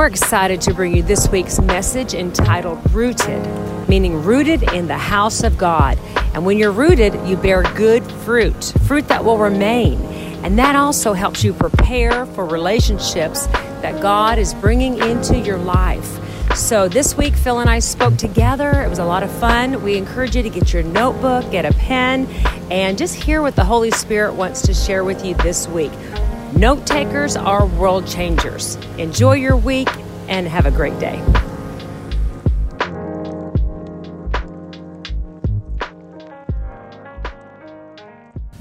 [0.00, 3.46] We're excited to bring you this week's message entitled Rooted,
[3.86, 5.98] meaning rooted in the house of God.
[6.32, 10.00] And when you're rooted, you bear good fruit, fruit that will remain.
[10.42, 13.46] And that also helps you prepare for relationships
[13.82, 16.18] that God is bringing into your life.
[16.56, 18.82] So this week, Phil and I spoke together.
[18.82, 19.82] It was a lot of fun.
[19.82, 22.26] We encourage you to get your notebook, get a pen,
[22.70, 25.92] and just hear what the Holy Spirit wants to share with you this week.
[26.56, 28.74] Note takers are world changers.
[28.98, 29.88] Enjoy your week
[30.30, 31.22] and have a great day.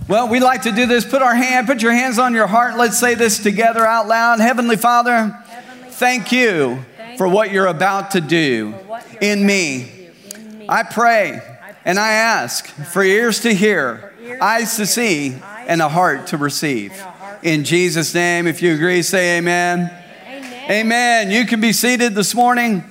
[0.10, 1.05] Well, we like to do this.
[1.05, 2.76] Put our hand, put your hands on your heart.
[2.77, 4.40] Let's say this together out loud.
[4.40, 5.38] Heavenly Father,
[5.90, 6.84] thank you
[7.16, 8.74] for what you're about to do
[9.22, 10.10] in me.
[10.68, 11.40] I pray
[11.86, 16.91] and I ask for ears to hear, eyes to see, and a heart to receive.
[17.44, 19.99] In Jesus' name, if you agree, say amen.
[20.70, 21.31] Amen.
[21.31, 22.84] You can be seated this morning.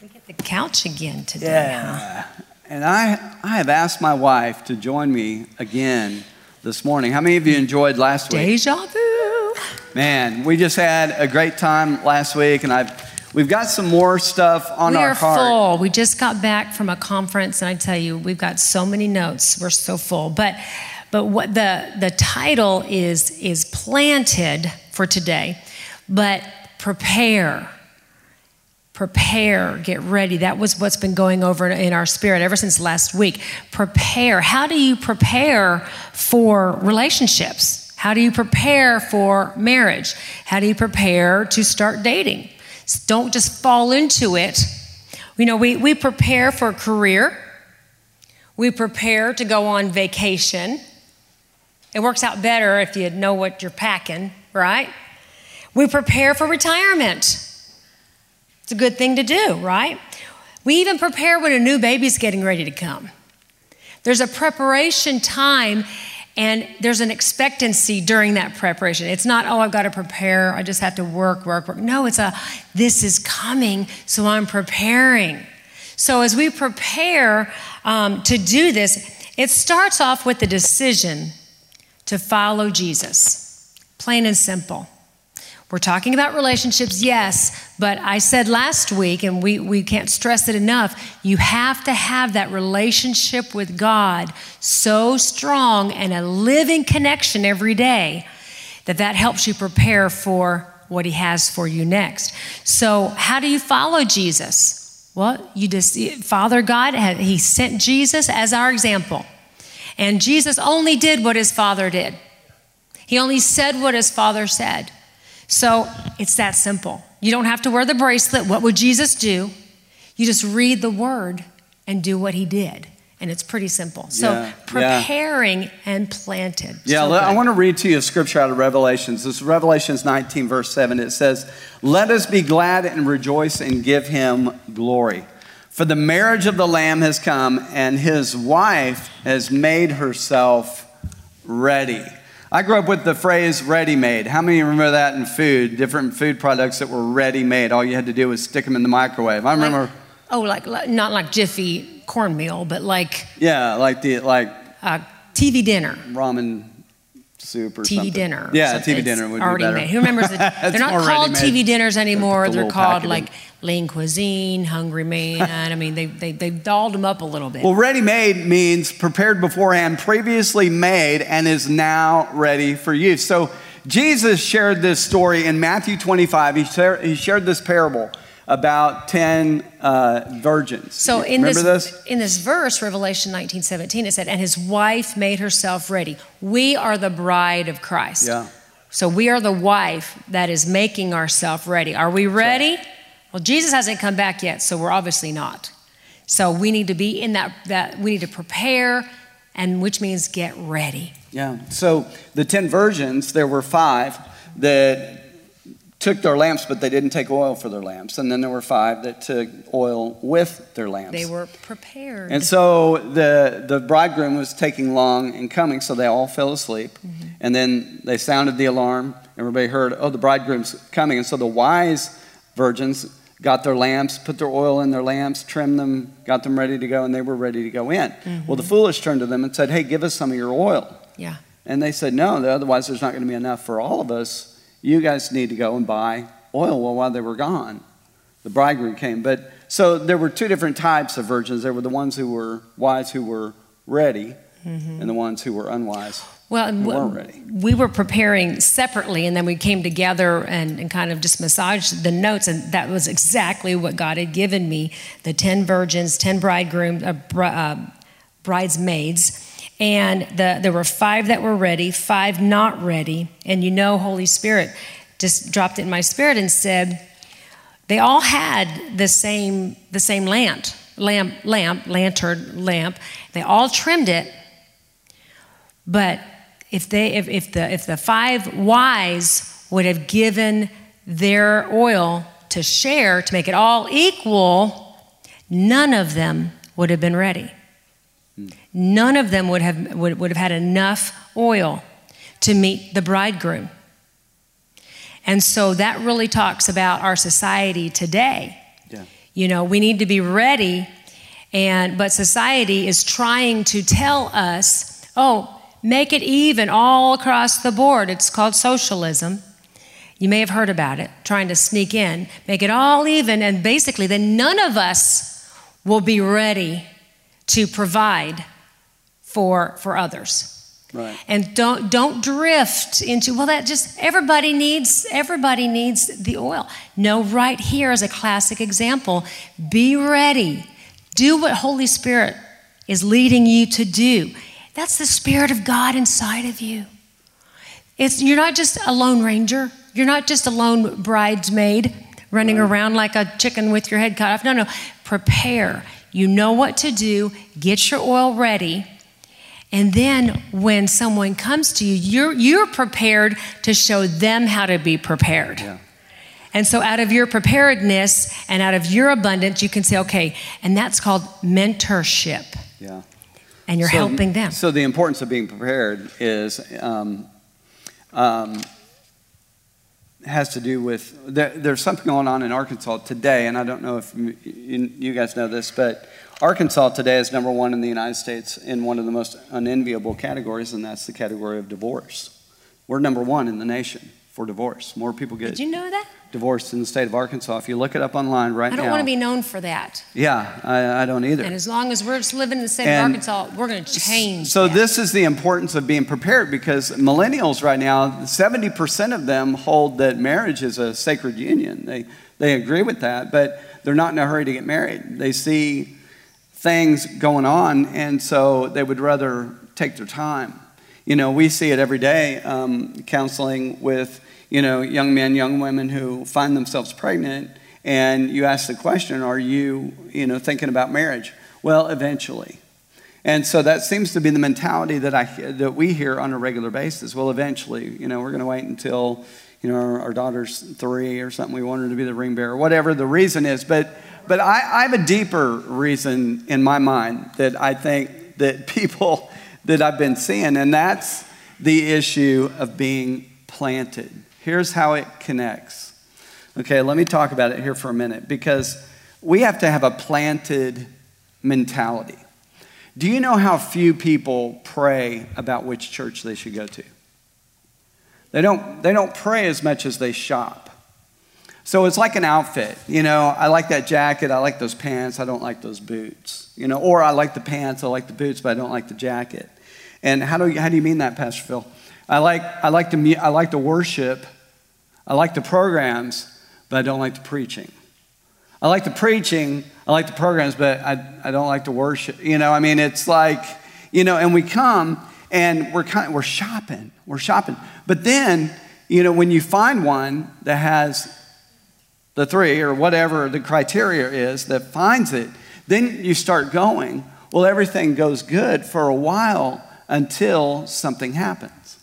[0.00, 1.46] We get the couch again today.
[1.46, 2.22] Yeah.
[2.22, 2.42] Huh?
[2.68, 6.22] And I, I have asked my wife to join me again
[6.62, 7.10] this morning.
[7.10, 8.40] How many of you enjoyed last week?
[8.40, 9.54] Deja vu.
[9.96, 14.20] Man, we just had a great time last week, and I've We've got some more
[14.20, 15.08] stuff on we our.
[15.08, 15.78] We are full.
[15.78, 19.08] We just got back from a conference, and I tell you, we've got so many
[19.08, 19.60] notes.
[19.60, 20.30] We're so full.
[20.30, 20.54] But
[21.10, 25.58] but what the, the title is, is planted for today,
[26.08, 26.42] but
[26.78, 27.70] prepare.
[28.92, 30.38] Prepare, get ready.
[30.38, 33.42] That was what's been going over in our spirit ever since last week.
[33.70, 34.40] Prepare.
[34.40, 35.80] How do you prepare
[36.12, 37.92] for relationships?
[37.96, 40.14] How do you prepare for marriage?
[40.44, 42.48] How do you prepare to start dating?
[43.06, 44.60] Don't just fall into it.
[45.36, 47.36] You know, we, we prepare for a career,
[48.56, 50.80] we prepare to go on vacation,
[51.94, 54.88] it works out better if you know what you're packing, right?
[55.76, 57.38] We prepare for retirement.
[58.62, 60.00] It's a good thing to do, right?
[60.64, 63.10] We even prepare when a new baby's getting ready to come.
[64.02, 65.84] There's a preparation time
[66.34, 69.06] and there's an expectancy during that preparation.
[69.06, 71.76] It's not, oh, I've got to prepare, I just have to work, work, work.
[71.76, 72.32] No, it's a,
[72.74, 75.46] this is coming, so I'm preparing.
[75.94, 77.52] So as we prepare
[77.84, 81.32] um, to do this, it starts off with the decision
[82.06, 83.74] to follow Jesus.
[83.98, 84.88] Plain and simple.
[85.70, 90.48] We're talking about relationships, yes, but I said last week, and we, we can't stress
[90.48, 96.84] it enough, you have to have that relationship with God so strong and a living
[96.84, 98.28] connection every day
[98.84, 102.32] that that helps you prepare for what He has for you next.
[102.62, 105.10] So, how do you follow Jesus?
[105.16, 109.26] Well, you just, Father God, He sent Jesus as our example.
[109.98, 112.14] And Jesus only did what his father did.
[113.06, 114.90] He only said what his father said.
[115.48, 117.02] So it's that simple.
[117.20, 118.46] You don't have to wear the bracelet.
[118.46, 119.50] What would Jesus do?
[120.16, 121.44] You just read the word
[121.86, 122.88] and do what he did.
[123.18, 124.10] And it's pretty simple.
[124.10, 125.70] So yeah, preparing yeah.
[125.86, 126.80] and planted.
[126.84, 129.24] Yeah, so I want to read to you a scripture out of Revelations.
[129.24, 131.00] This is Revelations 19, verse 7.
[131.00, 131.50] It says,
[131.80, 135.24] Let us be glad and rejoice and give him glory.
[135.70, 140.86] For the marriage of the Lamb has come, and his wife has made herself
[141.44, 142.04] ready.
[142.56, 144.26] I grew up with the phrase ready made.
[144.26, 145.76] How many remember that in food?
[145.76, 147.70] Different food products that were ready made.
[147.70, 149.44] All you had to do was stick them in the microwave.
[149.44, 149.80] I remember.
[149.80, 149.90] Like,
[150.30, 153.26] oh, like, like, not like Jiffy cornmeal, but like.
[153.36, 154.48] Yeah, like the like.
[154.80, 155.00] Uh,
[155.34, 155.98] TV dinner.
[156.12, 156.64] Ramen
[157.46, 158.12] soup or TV something.
[158.12, 158.50] dinner.
[158.52, 159.76] Yeah, TV dinner would already be better.
[159.76, 159.90] Made.
[159.90, 160.38] Who remembers it?
[160.38, 162.50] They're not called TV dinners anymore.
[162.50, 163.30] They're called like
[163.62, 165.72] lean cuisine, hungry man.
[165.72, 167.64] I mean, they, they, they've dolled them up a little bit.
[167.64, 173.26] Well, ready made means prepared beforehand, previously made, and is now ready for use.
[173.26, 173.50] So
[173.86, 176.56] Jesus shared this story in Matthew 25.
[176.56, 178.10] He shared, he shared this parable
[178.48, 180.94] about 10 uh, virgins.
[180.94, 185.16] So in this, this, in this verse, Revelation 19, 17, it said, and his wife
[185.16, 186.16] made herself ready.
[186.40, 188.28] We are the bride of Christ.
[188.28, 188.46] Yeah.
[188.90, 191.94] So we are the wife that is making ourselves ready.
[191.94, 192.78] Are we ready?
[193.32, 195.72] Well, Jesus hasn't come back yet, so we're obviously not.
[196.26, 199.08] So we need to be in that, that we need to prepare,
[199.54, 201.12] and which means get ready.
[201.32, 201.58] Yeah.
[201.68, 204.18] So the 10 virgins, there were five
[204.56, 205.25] that
[206.06, 208.16] took their lamps, but they didn't take oil for their lamps.
[208.18, 211.18] And then there were five that took oil with their lamps.
[211.18, 212.30] They were prepared.
[212.30, 216.92] And so the, the bridegroom was taking long in coming, so they all fell asleep.
[217.04, 217.28] Mm-hmm.
[217.40, 219.16] And then they sounded the alarm.
[219.36, 221.18] Everybody heard, oh, the bridegroom's coming.
[221.18, 222.16] And so the wise
[222.54, 223.12] virgins
[223.42, 226.86] got their lamps, put their oil in their lamps, trimmed them, got them ready to
[226.86, 228.12] go, and they were ready to go in.
[228.12, 228.46] Mm-hmm.
[228.46, 230.86] Well, the foolish turned to them and said, hey, give us some of your oil.
[231.16, 231.38] Yeah.
[231.64, 234.55] And they said, no, otherwise there's not going to be enough for all of us
[234.82, 237.82] you guys need to go and buy oil well, while they were gone.
[238.42, 239.22] The bridegroom came.
[239.22, 241.62] But so there were two different types of virgins.
[241.62, 243.54] There were the ones who were wise, who were
[243.86, 244.34] ready,
[244.64, 245.00] mm-hmm.
[245.00, 246.24] and the ones who were unwise.
[246.48, 251.20] Well, we, we were preparing separately, and then we came together and, and, kind of
[251.20, 254.92] just massaged the notes, and that was exactly what God had given me:
[255.24, 257.76] the ten virgins, ten bridegrooms, uh, uh,
[258.44, 259.45] bridesmaids,
[259.78, 264.26] and the, there were five that were ready, five not ready, and you know, Holy
[264.26, 264.70] Spirit
[265.18, 267.06] just dropped it in my spirit and said,
[267.88, 272.98] they all had the same the same lamp, lamp, lamp, lantern, lamp.
[273.32, 274.32] They all trimmed it,
[275.86, 276.20] but
[276.70, 280.68] if they if, if the if the five wise would have given
[281.06, 284.98] their oil to share to make it all equal,
[285.48, 287.50] none of them would have been ready.
[288.78, 291.82] None of them would have would, would have had enough oil
[292.40, 293.70] to meet the bridegroom.
[295.26, 298.58] And so that really talks about our society today.
[298.90, 299.04] Yeah.
[299.32, 300.86] You know, we need to be ready
[301.54, 307.72] and but society is trying to tell us, "Oh, make it even all across the
[307.72, 308.10] board.
[308.10, 309.42] It's called socialism.
[310.18, 313.62] You may have heard about it, trying to sneak in, make it all even, and
[313.62, 315.50] basically, then none of us
[315.82, 316.84] will be ready
[317.46, 318.44] to provide
[319.36, 320.54] for, for others.
[320.94, 321.18] Right.
[321.28, 326.66] And don't don't drift into well that just everybody needs everybody needs the oil.
[326.96, 329.26] No, right here is a classic example.
[329.68, 330.64] Be ready.
[331.14, 332.34] Do what Holy Spirit
[332.88, 334.30] is leading you to do.
[334.72, 336.86] That's the Spirit of God inside of you.
[337.98, 341.92] It's, you're not just a lone ranger, you're not just a lone bridesmaid
[342.30, 342.70] running right.
[342.70, 344.44] around like a chicken with your head cut off.
[344.44, 344.64] No, no.
[345.04, 345.84] Prepare.
[346.10, 348.86] You know what to do, get your oil ready.
[349.76, 354.78] And then when someone comes to you, you're, you're prepared to show them how to
[354.78, 355.60] be prepared.
[355.60, 355.78] Yeah.
[356.54, 360.34] And so, out of your preparedness and out of your abundance, you can say, okay,
[360.62, 362.46] and that's called mentorship.
[362.80, 363.02] Yeah
[363.68, 364.50] and you're so, helping them.
[364.50, 367.26] So the importance of being prepared is um,
[368.12, 368.60] um,
[370.24, 373.82] has to do with there, there's something going on in Arkansas today, and I don't
[373.82, 376.08] know if you, you guys know this, but
[376.42, 380.14] Arkansas today is number one in the United States in one of the most unenviable
[380.14, 382.42] categories, and that's the category of divorce.
[382.86, 384.96] We're number one in the nation for divorce.
[384.96, 385.50] More people get.
[385.50, 386.06] Did you know that?
[386.32, 387.56] divorced in the state of Arkansas.
[387.56, 388.74] If you look it up online right now.
[388.74, 390.04] I don't now, want to be known for that.
[390.12, 391.44] Yeah, I, I, don't either.
[391.44, 393.84] And as long as we're just living in the state and of Arkansas, we're going
[393.84, 394.48] to change.
[394.48, 394.74] So, that.
[394.74, 399.98] this is the importance of being prepared because millennials right now, 70% of them hold
[399.98, 401.86] that marriage is a sacred union.
[401.86, 402.04] They,
[402.38, 405.18] they agree with that, but they're not in a hurry to get married.
[405.18, 405.95] They see
[406.56, 410.60] things going on, and so they would rather take their time.
[411.04, 414.20] You know, we see it every day um, counseling with
[414.50, 417.50] you know, young men, young women who find themselves pregnant,
[417.84, 421.32] and you ask the question, are you, you know, thinking about marriage?
[421.62, 422.58] Well, eventually.
[423.24, 426.38] And so that seems to be the mentality that, I, that we hear on a
[426.38, 427.14] regular basis.
[427.14, 429.24] Well, eventually, you know, we're going to wait until,
[429.62, 431.54] you know, our, our, daughter's three or something.
[431.54, 433.64] We want her to be the ring bearer, whatever the reason is.
[433.64, 433.92] But,
[434.28, 439.30] but I, I have a deeper reason in my mind that I think that people
[439.64, 441.24] that I've been seeing, and that's
[441.58, 444.10] the issue of being planted.
[444.40, 445.92] Here's how it connects.
[446.58, 448.86] Okay, let me talk about it here for a minute because
[449.20, 450.86] we have to have a planted
[451.42, 452.18] mentality.
[452.96, 456.84] Do you know how few people pray about which church they should go to?
[458.30, 460.65] They don't, they don't pray as much as they shop.
[461.66, 462.78] So it's like an outfit.
[462.86, 466.52] You know, I like that jacket, I like those pants, I don't like those boots.
[466.54, 468.86] You know, or I like the pants, I like the boots, but I don't like
[468.86, 469.50] the jacket.
[470.00, 471.66] And how do you, how do you mean that, Pastor Phil?
[472.08, 474.24] I like, I like, to, I like to worship,
[475.08, 476.32] I like the programs,
[476.68, 477.72] but I don't like the preaching.
[478.62, 482.22] I like the preaching, I like the programs, but I, I don't like the worship.
[482.22, 483.42] You know, I mean, it's like,
[483.90, 487.56] you know, and we come and we're, kind of, we're shopping, we're shopping.
[487.88, 488.52] But then,
[488.86, 491.12] you know, when you find one that has
[492.16, 495.28] the three or whatever the criteria is that finds it,
[495.68, 497.04] then you start going.
[497.32, 501.78] Well, everything goes good for a while until something happens.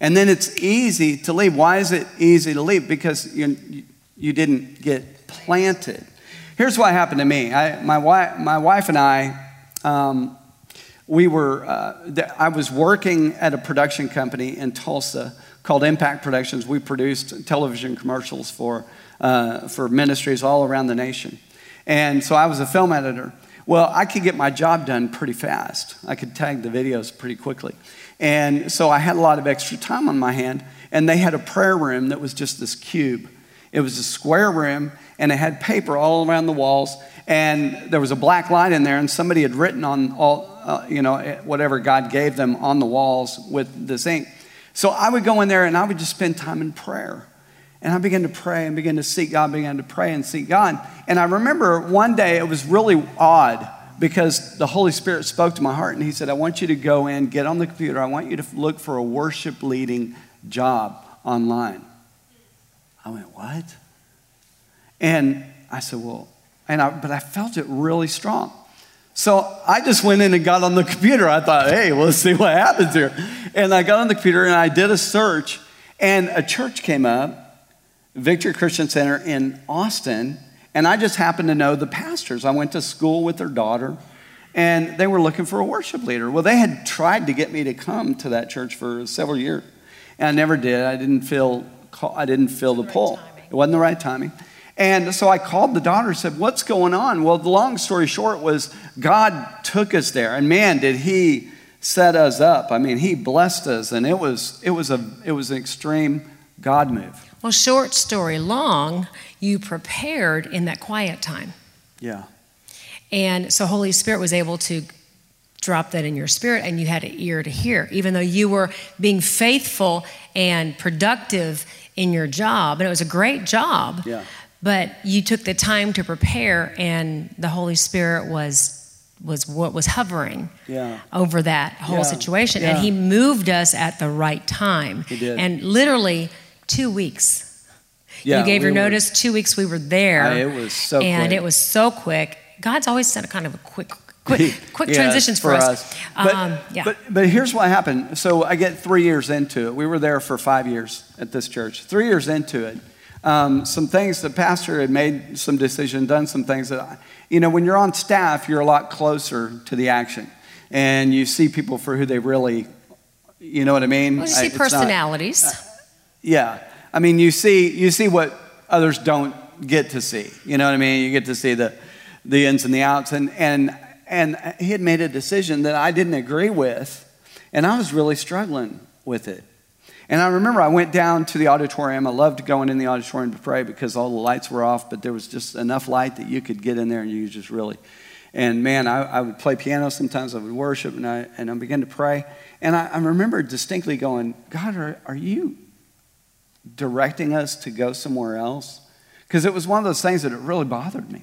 [0.00, 1.54] And then it's easy to leave.
[1.54, 2.88] Why is it easy to leave?
[2.88, 3.84] Because you,
[4.16, 6.04] you didn't get planted.
[6.56, 7.52] Here's what happened to me.
[7.52, 9.52] I, my, wife, my wife and I,
[9.84, 10.38] um,
[11.06, 15.34] we were, uh, I was working at a production company in Tulsa
[15.66, 16.64] called Impact Productions.
[16.64, 18.84] We produced television commercials for,
[19.20, 21.40] uh, for ministries all around the nation.
[21.86, 23.32] And so I was a film editor.
[23.66, 25.96] Well, I could get my job done pretty fast.
[26.06, 27.74] I could tag the videos pretty quickly.
[28.20, 30.64] And so I had a lot of extra time on my hand.
[30.92, 33.28] And they had a prayer room that was just this cube.
[33.72, 36.96] It was a square room, and it had paper all around the walls.
[37.26, 40.86] And there was a black light in there, and somebody had written on all, uh,
[40.88, 44.28] you know, whatever God gave them on the walls with this ink.
[44.76, 47.26] So I would go in there and I would just spend time in prayer.
[47.80, 50.48] And I began to pray and began to seek God, began to pray and seek
[50.48, 50.78] God.
[51.08, 53.66] And I remember one day it was really odd
[53.98, 56.76] because the Holy Spirit spoke to my heart and He said, I want you to
[56.76, 57.98] go in, get on the computer.
[57.98, 60.14] I want you to look for a worship leading
[60.46, 61.82] job online.
[63.02, 63.74] I went, What?
[65.00, 65.42] And
[65.72, 66.28] I said, Well,
[66.68, 68.52] and I, but I felt it really strong.
[69.16, 71.26] So I just went in and got on the computer.
[71.26, 73.16] I thought, hey, well, let's see what happens here.
[73.54, 75.58] And I got on the computer and I did a search,
[75.98, 77.66] and a church came up
[78.14, 80.36] Victory Christian Center in Austin,
[80.74, 82.44] and I just happened to know the pastors.
[82.44, 83.96] I went to school with their daughter,
[84.54, 86.30] and they were looking for a worship leader.
[86.30, 89.64] Well, they had tried to get me to come to that church for several years,
[90.18, 90.84] and I never did.
[90.84, 91.64] I didn't feel
[92.02, 93.18] I didn't feel the pull.
[93.50, 94.32] It wasn't the right timing.
[94.76, 97.22] And so I called the daughter and said, What's going on?
[97.22, 100.34] Well, the long story short was God took us there.
[100.34, 102.70] And man, did He set us up.
[102.72, 103.92] I mean, He blessed us.
[103.92, 106.28] And it was, it was, a, it was an extreme
[106.60, 107.22] God move.
[107.42, 109.06] Well, short story long,
[109.40, 111.52] you prepared in that quiet time.
[112.00, 112.24] Yeah.
[113.12, 114.82] And so Holy Spirit was able to
[115.60, 118.48] drop that in your spirit and you had an ear to hear, even though you
[118.48, 120.04] were being faithful
[120.34, 121.66] and productive
[121.96, 122.80] in your job.
[122.80, 124.02] And it was a great job.
[124.06, 124.24] Yeah.
[124.62, 128.82] But you took the time to prepare and the Holy Spirit was
[129.24, 131.00] was what was hovering yeah.
[131.10, 132.02] over that whole Yeah.
[132.02, 132.60] situation.
[132.62, 132.70] Yeah.
[132.70, 135.04] And he moved us at the right time.
[135.08, 135.38] He did.
[135.38, 136.28] And literally
[136.66, 137.66] two weeks.
[138.24, 140.22] Yeah, you gave we your were- notice, two weeks we were there.
[140.24, 141.06] I- it was so quick.
[141.08, 141.36] And quick.
[141.38, 142.38] it was so quick.
[142.60, 143.90] God's always sent a kind of a quick,
[144.24, 145.94] quick, quick transitions for, us.
[146.14, 146.84] But, Um, yeah.
[146.84, 148.18] but, but here's what happened.
[148.18, 149.74] So I get three years into it.
[149.74, 151.84] We were there for five years at this church.
[151.84, 152.78] Three years into it,
[153.26, 156.96] um, some things the pastor had made some decision, done some things that, I,
[157.28, 160.30] you know, when you're on staff, you're a lot closer to the action,
[160.70, 162.66] and you see people for who they really,
[163.40, 164.18] you know what I mean?
[164.18, 165.44] well, you I- see not- personalities.
[166.22, 166.60] yeah.
[166.92, 168.32] I mean, you see, you see what
[168.70, 169.34] others don't
[169.66, 170.30] get to see.
[170.44, 171.04] You know what I mean?
[171.04, 171.74] You get to see the,
[172.24, 173.12] the ins and the outs.
[173.12, 177.02] And, and, and he had made a decision that I didn't agree with,
[177.52, 179.42] and I was really struggling with it.
[180.08, 182.06] And I remember I went down to the auditorium.
[182.06, 185.02] I loved going in the auditorium to pray because all the lights were off, but
[185.02, 187.76] there was just enough light that you could get in there and you just really.
[188.32, 191.54] And man, I, I would play piano sometimes, I would worship, and I, and I
[191.54, 192.24] began to pray.
[192.60, 195.56] And I, I remember distinctly going, God, are, are you
[196.76, 198.80] directing us to go somewhere else?
[199.26, 201.22] Because it was one of those things that it really bothered me.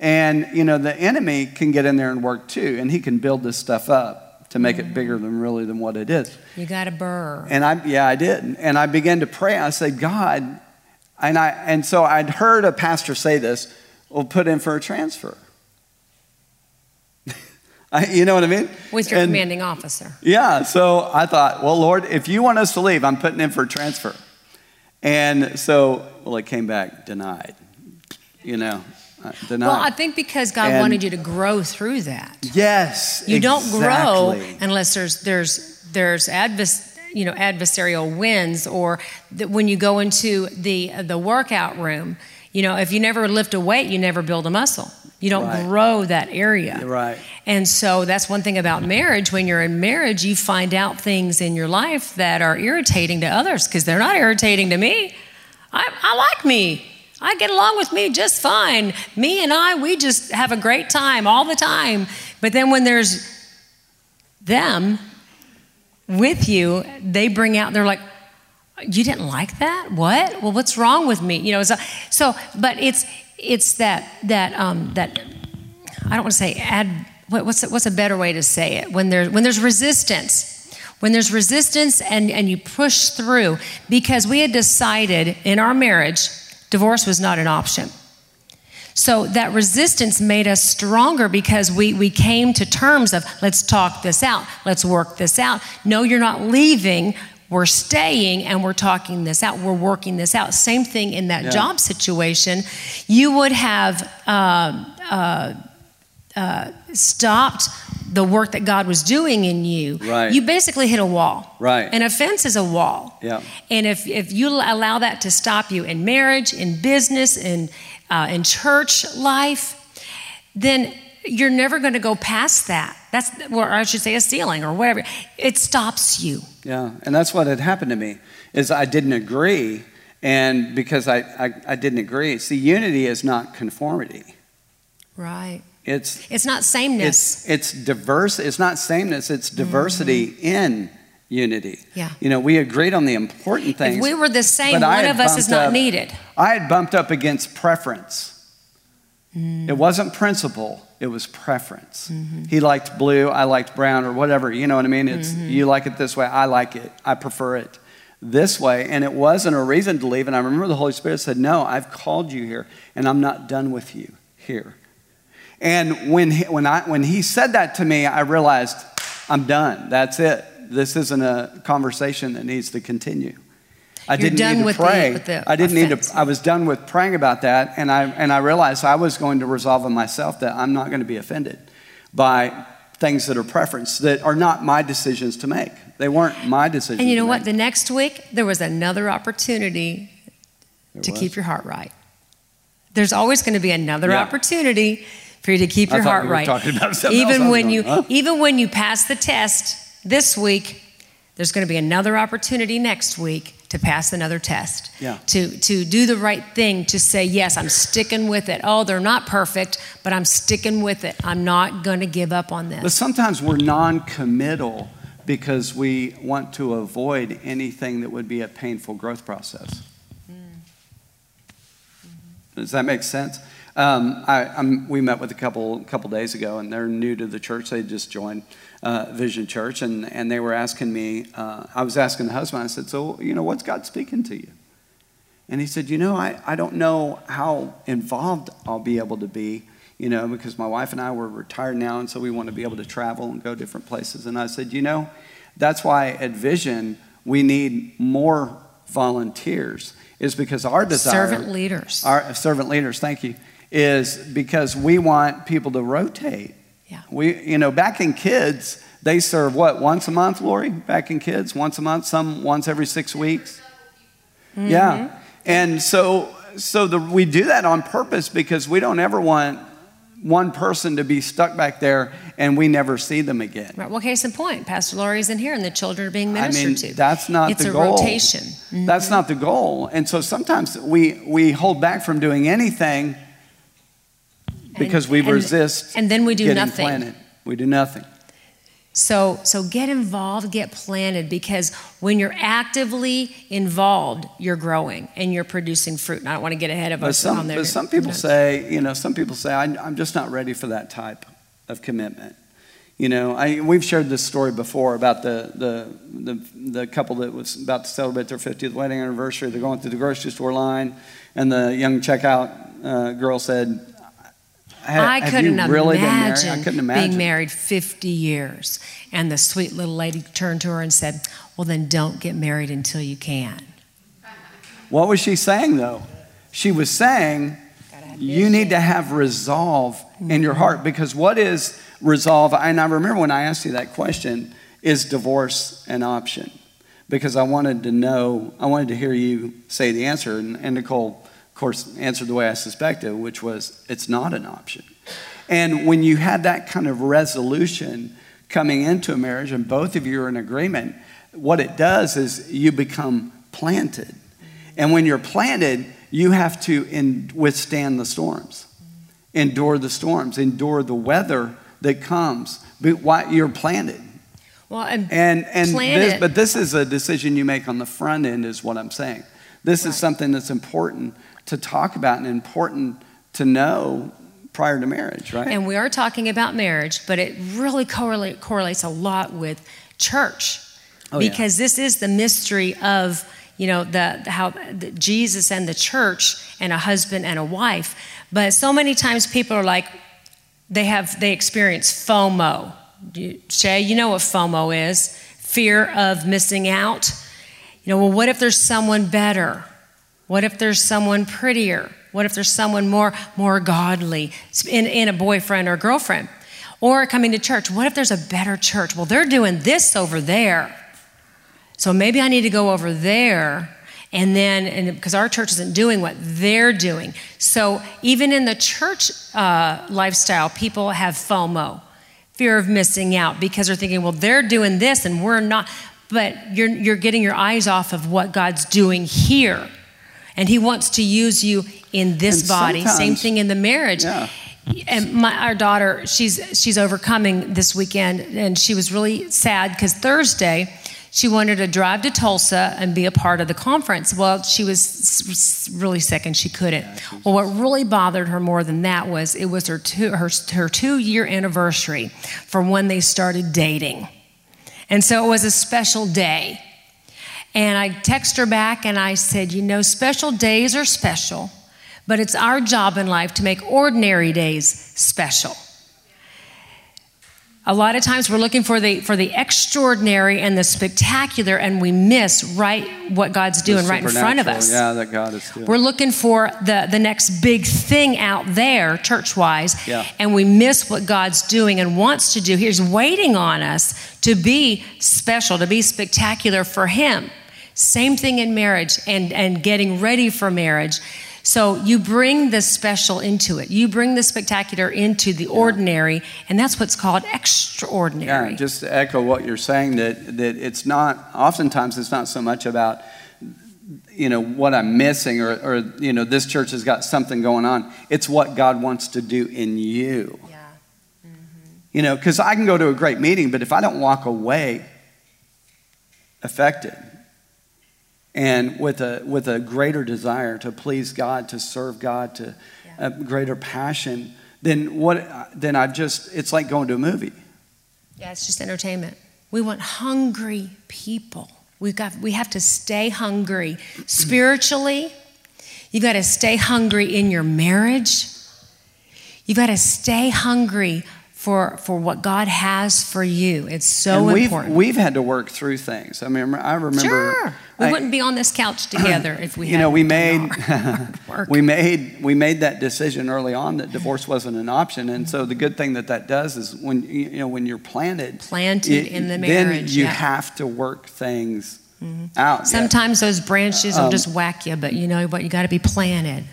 [0.00, 3.18] And, you know, the enemy can get in there and work too, and he can
[3.18, 6.36] build this stuff up to make it bigger than really than what it is.
[6.56, 7.46] You got a burr.
[7.48, 8.56] And I, yeah, I did.
[8.58, 9.56] And I began to pray.
[9.56, 10.60] I said, God,
[11.22, 13.72] and I, and so I'd heard a pastor say this,
[14.08, 15.36] well, put in for a transfer.
[17.92, 18.68] I, you know what I mean?
[18.92, 20.12] with your And- commanding officer.
[20.22, 23.50] yeah, so I thought, well, Lord, if you want us to leave, I'm putting in
[23.50, 24.14] for a transfer.
[25.02, 27.54] And so, well, it came back denied.
[28.42, 28.82] You know,
[29.22, 29.66] Uh, denied.
[29.66, 32.38] Well, I think because God And- wanted you to grow through that.
[32.54, 38.98] yes, You don't grow unless there's there's there's advers, you know adversarial wins or
[39.32, 42.16] that when you go into the the workout room,
[42.52, 44.90] you know if you never lift a weight, you never build a muscle.
[45.20, 45.66] You don't Right.
[45.66, 46.78] grow that area.
[46.80, 47.18] You're right.
[47.44, 49.30] And so that's one thing about marriage.
[49.32, 53.26] When you're in marriage, you find out things in your life that are irritating to
[53.26, 55.14] others because they're not irritating to me.
[55.74, 56.86] I, I like me.
[57.20, 58.94] I get along with me just fine.
[59.14, 62.06] Me and I, we just have a great time all the time.
[62.40, 63.28] But then when there's
[64.40, 64.98] them
[66.08, 68.00] with you, they bring out, they're like,
[68.80, 69.92] you didn't like that?
[69.92, 70.42] What?
[70.42, 71.36] Well, what's wrong with me?
[71.36, 71.74] You know, so,
[72.10, 73.04] so but it's,
[73.36, 75.20] it's that, that, um, that,
[76.06, 78.90] I don't want to say add, what, what's, what's a better way to say it?
[78.90, 83.58] When there's, when there's resistance, when there's resistance and, and you push through,
[83.90, 86.28] because we had decided in our marriage,
[86.70, 87.90] divorce was not an option.
[88.94, 94.02] So that resistance made us stronger because we, we came to terms of let's talk
[94.02, 95.62] this out, let's work this out.
[95.84, 97.14] No, you're not leaving,
[97.48, 100.54] we're staying and we're talking this out, we're working this out.
[100.54, 101.50] Same thing in that Yeah.
[101.50, 102.62] job situation.
[103.06, 105.54] You would have um, uh,
[106.36, 107.68] uh, stopped
[108.12, 109.96] the work that God was doing in you.
[109.98, 110.32] Right.
[110.32, 111.56] You basically hit a wall.
[111.60, 111.88] Right.
[111.92, 113.18] An offense is a wall.
[113.22, 113.42] Yeah.
[113.70, 117.70] And if, if you allow that to stop you in marriage, in business, in,
[118.10, 119.76] uh, in church life,
[120.56, 120.92] then
[121.24, 122.96] you're never going to go past that.
[123.12, 125.02] That's, or I should say, a ceiling or whatever.
[125.38, 126.40] It stops you.
[126.64, 128.18] Yeah, and that's what had happened to me.
[128.52, 129.84] Is I didn't agree,
[130.22, 132.38] and because I, I, I didn't agree.
[132.38, 134.34] See, unity is not conformity.
[135.16, 135.62] Right.
[135.84, 137.44] It's It's not sameness.
[137.48, 138.38] it's, it's diverse.
[138.38, 139.30] It's not sameness.
[139.30, 140.90] It's diversity in
[141.28, 141.80] unity.
[141.94, 142.10] Yeah.
[142.20, 143.96] You know, we agreed on the important things.
[143.96, 146.12] if we were the same, one of us is not up- needed.
[146.36, 148.36] I had bumped up against preference.
[149.36, 149.68] Mm.
[149.68, 152.10] It wasn't principle, it was preference.
[152.10, 152.44] Mm-hmm.
[152.46, 154.50] He liked blue, I liked brown, or whatever.
[154.52, 155.06] You know what I mean?
[155.08, 155.48] It's Mm-hmm.
[155.48, 157.78] you like it this way, I like it, I prefer it
[158.20, 158.86] this way.
[158.88, 160.26] And it wasn't a reason to leave.
[160.26, 163.48] And I remember the Holy Spirit said, No, I've called you here, and I'm not
[163.48, 164.74] done with you here.
[165.60, 168.76] And when he, when, I, when he said that to me, I realized
[169.28, 169.90] I'm done.
[169.90, 170.44] That's it.
[170.70, 173.36] This isn't a conversation that needs to continue.
[174.08, 175.12] I You're didn't need to the- pray.
[175.12, 176.16] with the I didn't need to.
[176.18, 179.40] I was done with praying about that, and I and I realized I was going
[179.40, 181.58] to resolve in myself that I'm not going to be offended
[182.14, 182.64] by
[182.96, 185.70] things that are preference that are not my decisions to make.
[185.98, 187.00] They weren't my decisions.
[187.00, 187.44] And you know what?
[187.44, 190.10] The next week, there was another opportunity
[190.94, 191.20] There to was.
[191.20, 191.92] keep your heart right.
[192.94, 194.22] There's always going to be another Yeah.
[194.22, 195.06] opportunity
[195.42, 196.46] for you to keep your heart right.
[196.46, 198.02] talking about something even when going, you huh?
[198.08, 200.82] even when you pass the test this week,
[201.36, 204.90] there's going to be another opportunity next week to pass another test.
[205.00, 205.18] Yeah.
[205.28, 208.60] To to do the right thing, to say yes, I'm sticking with it.
[208.64, 211.16] Oh, they're not perfect, but I'm sticking with it.
[211.24, 212.82] I'm not going to give up on them.
[212.82, 214.88] But sometimes we're non-committal
[215.24, 219.82] because we want to avoid anything that would be a painful growth process.
[220.30, 220.34] Mm.
[222.04, 222.60] Mm-hmm.
[222.60, 223.38] Does that make sense?
[223.80, 227.40] Um, I, we met with a couple couple days ago, and they're new to the
[227.40, 227.70] church.
[227.70, 228.42] They just joined
[228.82, 231.24] uh, Vision Church, and, and they were asking me.
[231.34, 232.62] Uh, I was asking the husband.
[232.62, 234.48] I said, "So, you know, what's God speaking to you?"
[235.48, 239.26] And he said, "You know, I, I don't know how involved I'll be able to
[239.26, 239.62] be,
[239.96, 242.52] you know, because my wife and I were retired now, and so we want to
[242.52, 245.08] be able to travel and go different places." And I said, "You know,
[245.56, 248.58] that's why at Vision we need more
[248.88, 252.04] volunteers, is because our desire Servant leaders.
[252.04, 253.36] our servant leaders, thank you,
[253.70, 256.54] is because we want people to rotate.
[256.86, 257.02] Yeah.
[257.10, 260.70] We, you know, back in kids, they serve what once a month, Lori?
[260.70, 263.60] Back in kids, once a month, some once every six weeks.
[264.56, 269.58] Yeah, and so so the, we do that on purpose because we don't ever want
[270.22, 273.72] one person to be stuck back there and we never see them again.
[273.76, 273.90] Right.
[273.90, 276.66] Well, case in point, Pastor Laurie's in here, and the children are being ministered I
[276.66, 276.94] mean, to.
[276.94, 277.94] that's not it's the goal.
[277.94, 278.40] It's a rotation.
[278.40, 278.86] Mm-hmm.
[278.86, 279.86] That's not the goal.
[279.86, 283.16] And so sometimes we, we hold back from doing anything
[284.80, 286.86] because we and- resist and then we do getting nothing.
[286.86, 287.14] planted.
[287.44, 288.04] We do nothing.
[288.92, 295.44] So, so get involved, get planted, because when you're actively involved, you're growing and you're
[295.44, 296.18] producing fruit.
[296.20, 297.56] And I don't want to get ahead of But us some, on there.
[297.58, 300.66] but some people say, you know, some people say, I, I'm just not ready for
[300.68, 301.24] that type
[301.68, 302.34] of commitment.
[302.98, 305.88] You know, I, we've shared this story before about the, the,
[306.34, 309.50] the, the couple that was about to celebrate their 50th wedding anniversary.
[309.50, 310.96] They're going through the grocery store line,
[311.36, 312.50] and the young checkout
[312.84, 313.99] uh, girl said, "Ha-
[314.98, 316.28] I couldn't really married?
[316.38, 317.10] imagine, I couldn't imagine.
[317.10, 318.80] being married 50 years.
[319.12, 321.22] And the sweet little lady turned to her and said,
[321.56, 323.60] Well, then don't get married until you can.
[324.88, 326.02] What was she saying, though?
[326.50, 327.56] She was saying,
[328.20, 330.62] you need to have resolve in your mm-hmm.
[330.62, 332.52] heart because what is resolve?
[332.52, 336.50] And I remember when I asked you that question is divorce an option?
[337.08, 340.38] Because I wanted to know, I wanted to hear you say the answer.
[340.38, 341.26] And, and Nicole,
[341.60, 344.82] course, answered the way I suspected, which was it's not an option.
[345.48, 348.16] And when you had that kind of resolution
[348.48, 350.96] coming into a marriage and both of you are in agreement,
[351.32, 354.14] what it does is you become planted.
[354.76, 358.66] And when you're planted, you have to in, withstand the storms,
[359.34, 362.64] endure the storms, endure the weather that comes.
[362.80, 364.00] But why you're planted.
[364.68, 365.44] Well, and, And
[366.12, 368.90] this, but this is a decision you make on the front end, is what I'm
[368.90, 369.24] saying.
[369.62, 369.90] This Right.
[369.90, 371.14] is something that's important
[371.50, 374.12] to talk about and important to know
[374.52, 375.48] prior to marriage, right?
[375.48, 379.60] and we are talking about marriage, but it really correlate, correlates a lot with
[379.98, 380.60] church.
[381.12, 381.28] Oh, yeah.
[381.28, 385.74] because this is the mystery of you know the, the how the, Jesus and the
[385.74, 387.96] church and a husband and a wife.
[388.32, 389.86] But so many times people are like
[390.70, 392.72] they have they experience FOMO.
[393.14, 395.08] You- Shay, you know what FOMO is?
[395.38, 397.10] Fear of missing out.
[397.82, 399.64] You know, well, what if there's someone better?
[400.30, 401.90] What if there's someone prettier?
[402.12, 404.30] What if there's someone more more godly
[404.68, 406.28] in, in a boyfriend or girlfriend?
[406.80, 408.94] Or coming to church, what if there's a better church?
[408.94, 410.72] Well, they're doing this over there.
[411.78, 413.76] So maybe I need to go over there
[414.12, 417.14] And then, because our church isn't doing what they're doing.
[417.38, 421.80] So even in the church uh, lifestyle, people have FOMO,
[422.32, 425.68] fear of missing out, because they're thinking, well, they're doing this and we're not.
[426.08, 429.68] But you're, you're getting your eyes off of what God's doing here.
[430.36, 432.84] And He wants to use you in this And body.
[432.86, 434.04] Same thing in the marriage.
[434.04, 434.28] Yeah.
[434.86, 439.94] And my, our daughter, she's she's overcoming this weekend, and she was really sad because
[439.94, 440.72] Thursday
[441.10, 444.14] she wanted to drive to Tulsa and be a part of the conference.
[444.14, 446.86] Well, she was really sick and she couldn't.
[447.24, 450.68] Well, what really bothered her more than that was it was her two her her
[450.68, 452.08] two year anniversary
[452.46, 454.06] from when they started dating,
[454.88, 456.60] and so it was a special day.
[457.54, 461.50] And I text her back and I said, You know, special days are special,
[462.06, 465.56] but it's our job in life to make ordinary days special.
[467.66, 471.80] A lot of times we're looking for the for the extraordinary and the spectacular, and
[471.80, 474.72] we miss right what God's doing right in front of us.
[474.72, 475.66] Yeah, that God is doing.
[475.66, 480.06] We're looking for the, the next big thing out there, church wise, Yeah.
[480.18, 482.56] and we miss what God's doing and wants to do.
[482.56, 487.30] He's waiting on us to be special, to be spectacular for Him.
[487.80, 491.00] Same thing in marriage and, and getting ready for marriage.
[491.42, 496.58] So you bring the special into it, you bring the spectacular into the ordinary, and
[496.58, 498.50] that's what's called extraordinary.
[498.50, 502.42] Yeah, just to echo what you're saying that that it's not oftentimes it's not so
[502.42, 503.00] much about
[504.10, 507.64] you know what I'm missing or, or you know this church has got something going
[507.64, 507.90] on.
[508.10, 510.38] It's what God wants to do in you.
[510.50, 510.58] yeah.
[511.26, 511.72] Mm-hmm.
[511.92, 514.26] You know, because I can go to a great meeting, but if I don't walk
[514.26, 514.84] away
[516.42, 516.94] affected
[518.34, 522.54] and with a with a greater desire to please God, to serve God, to
[522.98, 525.50] a greater passion, then what?
[525.54, 527.32] Then I just it's like going to a movie.
[528.18, 529.16] Yeah, it's just entertainment.
[529.50, 531.50] We want hungry people.
[531.80, 535.12] We've got we have to stay hungry spiritually.
[535.90, 538.26] You've got to stay hungry in your marriage.
[539.44, 541.02] You've got to stay hungry
[541.40, 543.66] for for what God has for you.
[543.66, 544.74] It's so and we've, important.
[544.74, 546.22] We've had to work through things.
[546.22, 547.00] I mean, I remember.
[547.00, 547.54] sure.
[547.78, 550.48] We I- wouldn't be on this couch together if we you know, we made our
[550.58, 551.48] hard work.
[551.48, 555.46] we made we made that decision early on that divorce wasn't an option, and so
[555.46, 559.12] the good thing that that does is when you know when you're planted, Planted it-
[559.12, 560.10] in the marriage, then you yeah.
[560.10, 561.78] have to work things
[562.36, 562.60] out.
[562.60, 562.62] Yeah.
[562.64, 565.42] Sometimes those branches will Um, just whack you, but you know what?
[565.42, 566.44] You got to be planted.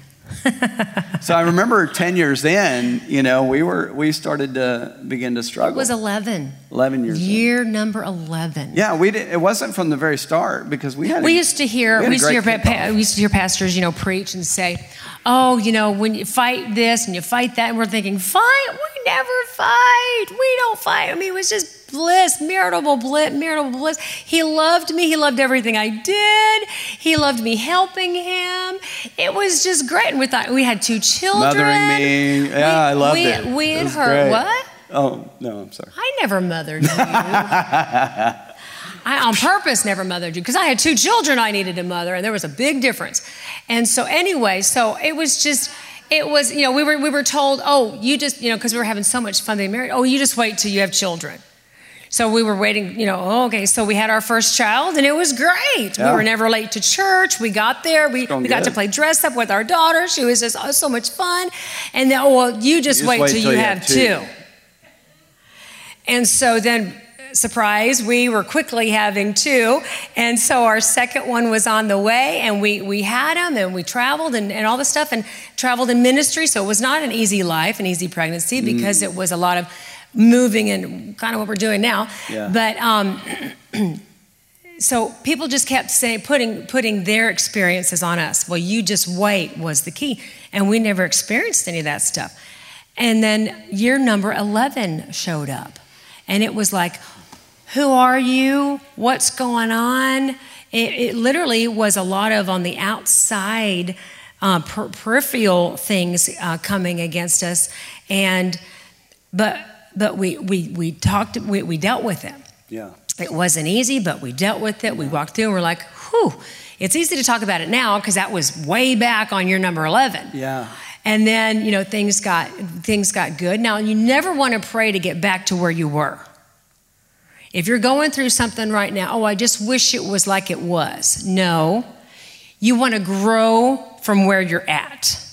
[1.21, 5.43] So I remember ten years in, you know, we were we started to begin to
[5.43, 5.73] struggle.
[5.73, 6.53] It was 11.
[6.71, 7.17] Eleven years.
[7.19, 7.25] in.
[7.25, 8.73] Year number 11.
[8.75, 9.27] Yeah, we did.
[9.31, 11.23] It wasn't from the very start because we had.
[11.23, 13.29] We a- used to hear we we used to hear, pa- we used to hear
[13.29, 14.87] pastors, you know, preach and say,
[15.25, 18.67] "Oh, you know, when you fight this and you fight that," and we're thinking, "Fight?
[18.71, 20.25] We never fight.
[20.29, 23.99] We don't fight." I mean, it was just bliss, marital bliss, marital bliss.
[23.99, 25.07] He loved me.
[25.07, 26.67] He loved everything I did.
[26.69, 28.79] He loved me helping him.
[29.17, 30.09] It was just great.
[30.09, 31.41] And we thought we had two children.
[31.41, 32.49] Mothering me.
[32.49, 33.45] Yeah, I loved we, it.
[33.45, 34.05] We and her.
[34.05, 34.29] great.
[34.31, 34.65] What?
[34.89, 35.91] Oh no, I'm sorry.
[35.95, 36.89] I never mothered you.
[39.07, 42.15] I on purpose never mothered you because I had two children I needed to mother,
[42.15, 43.25] and there was a big difference.
[43.69, 45.71] And so, anyway, so it was just,
[46.11, 48.73] it was, you know, we were we were told, oh, you just, you know, because
[48.73, 49.91] we were having so much fun being married.
[49.91, 51.39] Oh, you just wait till you have children.
[52.09, 53.65] So we were waiting, you know, oh, okay.
[53.65, 55.97] So we had our first child, and it was great.
[55.97, 56.11] Yeah.
[56.11, 57.39] We were never late to church.
[57.39, 58.09] We got there.
[58.09, 60.07] We, we got to play dress up with our daughter.
[60.07, 61.49] She was just oh, so much fun.
[61.93, 63.93] And then, oh, well, you just, just wait, wait till till you you have two.
[63.93, 64.21] two.
[66.07, 66.93] And so then,
[67.33, 69.81] surprise, we were quickly having two.
[70.15, 73.73] And so our second one was on the way, and we, we had him, and
[73.73, 75.25] we traveled and, and all this stuff, and
[75.57, 76.47] traveled in ministry.
[76.47, 79.03] So it was not an easy life, an easy pregnancy, because mm.
[79.03, 79.67] it was a lot of
[80.17, 82.09] moving and kind of what we're doing now.
[82.29, 82.49] Yeah.
[82.51, 83.21] But um,
[84.79, 88.49] so people just kept saying, putting, putting their experiences on us.
[88.49, 90.21] Well, you just wait was the key.
[90.51, 92.43] And we never experienced any of that stuff.
[92.97, 95.79] And then year number 11 showed up.
[96.27, 96.95] And it was like,
[97.73, 98.79] who are you?
[98.95, 100.29] What's going on?
[100.71, 103.95] It, it literally was a lot of on the outside,
[104.41, 107.69] uh, per- peripheral things uh, coming against us.
[108.09, 108.59] And,
[109.31, 109.59] but,
[109.97, 112.35] but we, we, we talked, we, we dealt with it.
[112.69, 112.91] Yeah.
[113.19, 114.95] It wasn't easy, but we dealt with it.
[114.95, 116.33] We walked through and we're like, whew.
[116.79, 119.85] It's easy to talk about it now because that was way back on your number
[119.85, 120.29] 11.
[120.33, 120.67] Yeah.
[121.03, 122.49] And then, you know, things got
[122.83, 123.59] things got good.
[123.59, 126.19] Now, you never want to pray to get back to where you were.
[127.53, 130.59] If you're going through something right now, oh, I just wish it was like it
[130.59, 131.25] was.
[131.25, 131.85] No.
[132.59, 135.23] You want to grow from where you're at.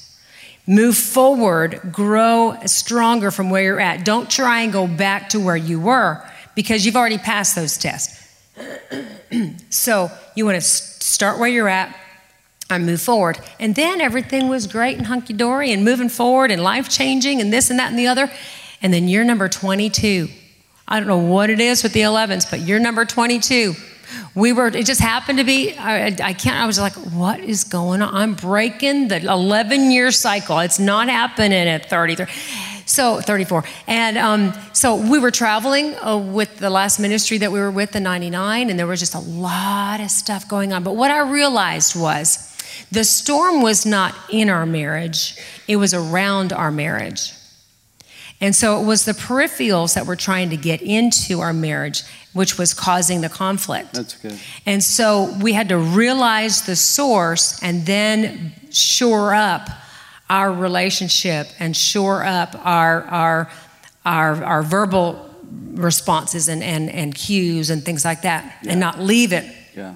[0.67, 4.05] Move forward, grow stronger from where you're at.
[4.05, 6.23] Don't try and go back to where you were
[6.55, 8.23] because you've already passed those tests.
[9.71, 11.95] so, you want to start where you're at,
[12.71, 13.39] I moved forward.
[13.61, 17.53] And then everything was great and hunky dory and moving forward and life changing and
[17.53, 18.31] this and that and the other.
[18.81, 20.29] And then you're number 22.
[20.89, 23.75] I don't know what it is with the 11s, but you're number 22.
[24.35, 27.65] We were, it just happened to be, I, I can't, I was like, what is
[27.65, 28.15] going on?
[28.15, 30.59] I'm breaking the 11 year cycle.
[30.61, 32.27] It's not happening at 33.
[32.87, 33.65] So 34.
[33.87, 37.93] And um, so we were traveling uh, with the last ministry that we were with,
[37.93, 40.83] the 99, and there was just a lot of stuff going on.
[40.83, 42.55] But what I realized was
[42.93, 47.33] the storm was not in our marriage, it was around our marriage.
[48.45, 52.03] And so it was the peripherals that were trying to get into our marriage,
[52.35, 53.95] which was causing the conflict.
[53.95, 54.39] That's good.
[54.67, 59.71] And so we had to realize the source and then shore up
[60.29, 63.51] our relationship and shore up our, our,
[64.05, 65.27] our, our verbal
[65.73, 68.73] responses and, and, and cues and things like that yeah.
[68.73, 69.51] and not leave it.
[69.75, 69.95] Yeah.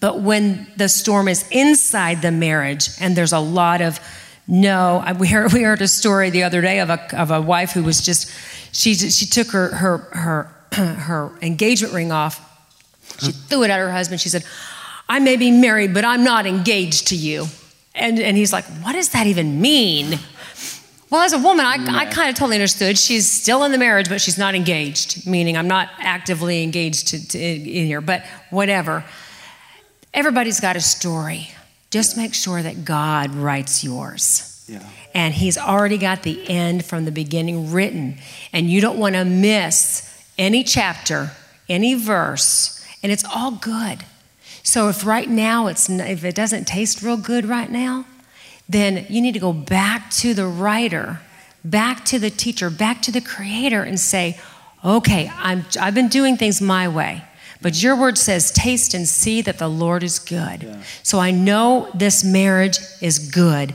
[0.00, 4.00] But when the storm is inside the marriage and there's a lot of
[4.48, 7.72] no, we heard, we heard a story the other day of a, of a wife
[7.72, 8.30] who was just,
[8.72, 12.42] she, she took her, her, her, her engagement ring off.
[13.18, 14.20] She threw it at her husband.
[14.20, 14.44] She said,
[15.08, 17.46] I may be married, but I'm not engaged to you.
[17.94, 20.18] And, and he's like, What does that even mean?
[21.08, 22.98] Well, as a woman, I, I kind of totally understood.
[22.98, 27.28] She's still in the marriage, but she's not engaged, meaning I'm not actively engaged to,
[27.28, 29.04] to, in here, but whatever.
[30.12, 31.50] Everybody's got a story.
[31.96, 34.62] Just make sure that God writes yours.
[34.68, 34.86] Yeah.
[35.14, 38.18] And He's already got the end from the beginning written.
[38.52, 41.30] And you don't want to miss any chapter,
[41.70, 44.04] any verse, and it's all good.
[44.62, 48.04] So if right now it's if it doesn't taste real good right now,
[48.68, 51.20] then you need to go back to the writer,
[51.64, 54.38] back to the teacher, back to the creator and say,
[54.84, 57.24] "Okay, I'm I've been doing things my way.
[57.66, 60.62] But your word says, taste and see that the Lord is good.
[60.62, 60.80] Yeah.
[61.02, 63.74] So I know this marriage is good,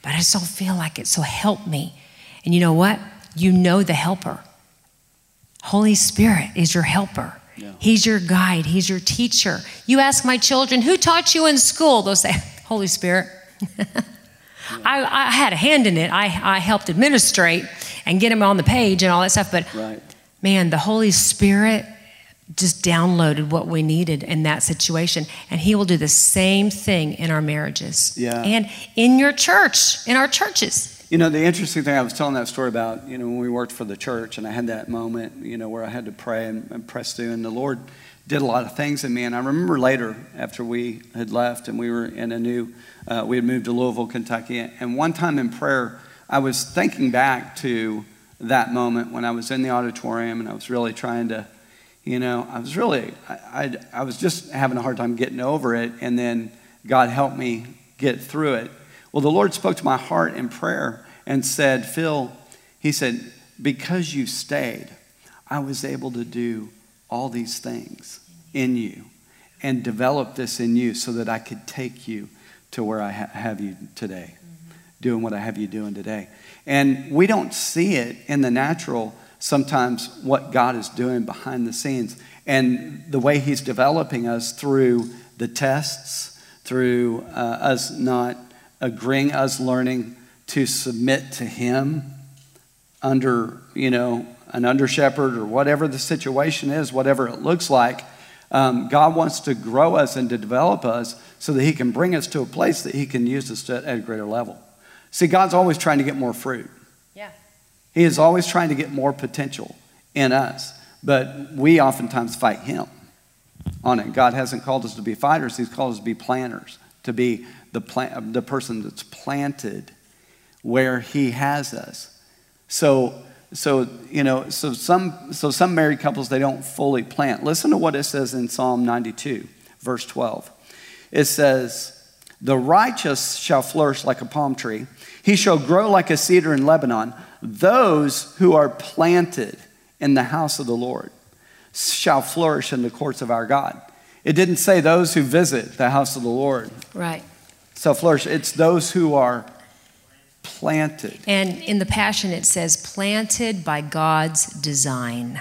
[0.00, 1.08] but I just don't feel like it.
[1.08, 1.92] So help me.
[2.44, 3.00] And you know what?
[3.34, 4.38] You know the helper.
[5.64, 7.34] Holy Spirit is your helper.
[7.56, 7.72] Yeah.
[7.80, 9.58] He's your guide, He's your teacher.
[9.86, 12.02] You ask my children, who taught you in school?
[12.02, 12.34] They'll say,
[12.66, 13.26] Holy Spirit.
[13.76, 13.86] yeah.
[14.84, 16.12] I, I, had a hand in it.
[16.12, 17.64] I, I helped administrate
[18.06, 19.50] and get them on the page and all that stuff.
[19.50, 20.00] But right.
[20.42, 21.86] man, the Holy Spirit
[22.56, 25.26] just downloaded what we needed in that situation.
[25.50, 28.16] And He will do the same thing in our marriages.
[28.16, 28.42] Yeah.
[28.42, 30.88] And in your church, in our churches.
[31.10, 33.48] You know, the interesting thing I was telling that story about, you know, when we
[33.48, 36.12] worked for the church and I had that moment, you know, where I had to
[36.12, 37.80] pray and, and press through, and the Lord
[38.26, 39.24] did a lot of things in me.
[39.24, 42.72] And I remember later, after we had left and we were in a new,
[43.06, 46.00] uh, we had moved to Louisville, Kentucky, and one time in prayer,
[46.30, 48.04] I was thinking back to
[48.40, 51.46] that moment when I was in the auditorium and I was really trying to
[52.04, 55.40] you know, I was really, I, I, I, was just having a hard time getting
[55.40, 56.50] over it, and then
[56.86, 57.66] God helped me
[57.98, 58.70] get through it.
[59.12, 62.32] Well, the Lord spoke to my heart in prayer and said, Phil,
[62.80, 64.88] He said, because you stayed,
[65.48, 66.70] I was able to do
[67.08, 68.18] all these things
[68.52, 69.04] in you
[69.62, 72.28] and develop this in you so that I could take you
[72.72, 74.72] to where I ha- have you today, mm-hmm.
[75.00, 76.28] doing what I have you doing today.
[76.66, 81.72] And we don't see it in the natural sometimes what God is doing behind the
[81.72, 88.36] scenes and the way He's developing us through the tests, through uh, us not
[88.80, 92.04] agreeing, us learning to submit to Him
[93.02, 98.02] under, you know, an under shepherd or whatever the situation is, whatever it looks like.
[98.52, 102.14] Um, God wants to grow us and to develop us so that He can bring
[102.14, 104.56] us to a place that He can use us to, at a greater level.
[105.10, 106.70] See, God's always trying to get more fruit.
[107.92, 109.76] He is always trying to get more potential
[110.14, 112.86] in us, but we oftentimes fight him
[113.84, 114.12] on it.
[114.12, 117.46] God hasn't called us to be fighters, He's called us to be planters, to be
[117.72, 119.92] the, plant, the person that's planted
[120.62, 122.18] where He has us.
[122.68, 127.44] So, so you know, so some, so some married couples, they don't fully plant.
[127.44, 129.46] Listen to what it says in Psalm 92,
[129.80, 130.50] verse 12.
[131.10, 132.01] It says,
[132.42, 134.86] The righteous shall flourish like a palm tree,
[135.22, 139.58] he shall grow like a cedar in Lebanon those who are planted
[140.00, 141.10] in the house of the Lord
[141.74, 143.80] shall flourish in the courts of our God.
[144.24, 146.70] It didn't say those who visit the house of the Lord.
[146.94, 147.24] Right.
[147.74, 148.26] So flourish.
[148.26, 149.44] It's those who are
[150.44, 151.18] planted.
[151.26, 155.40] And in the Passion, it says planted by God's design.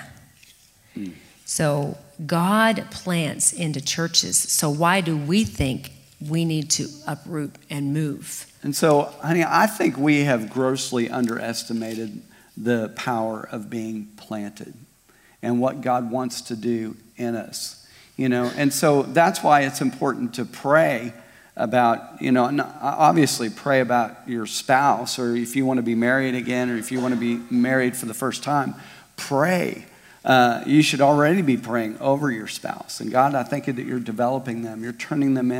[0.95, 1.13] Mm.
[1.45, 4.37] So God plants into churches.
[4.37, 5.91] So why do we think
[6.29, 8.51] we need to uproot and move?
[8.63, 12.21] And so, honey, I think we have grossly underestimated
[12.55, 14.73] the power of being planted
[15.41, 17.87] and what God wants to do in us.
[18.17, 21.13] You know, and so that's why it's important to pray
[21.55, 22.45] about, you know,
[22.81, 26.91] obviously pray about your spouse, or if you want to be married again, or if
[26.91, 28.75] you want to be married for the first time,
[29.17, 29.85] pray.
[30.23, 32.99] Uh, you should already be praying over your spouse.
[32.99, 34.83] And God, I thank you that you're developing them.
[34.83, 35.51] You're turning them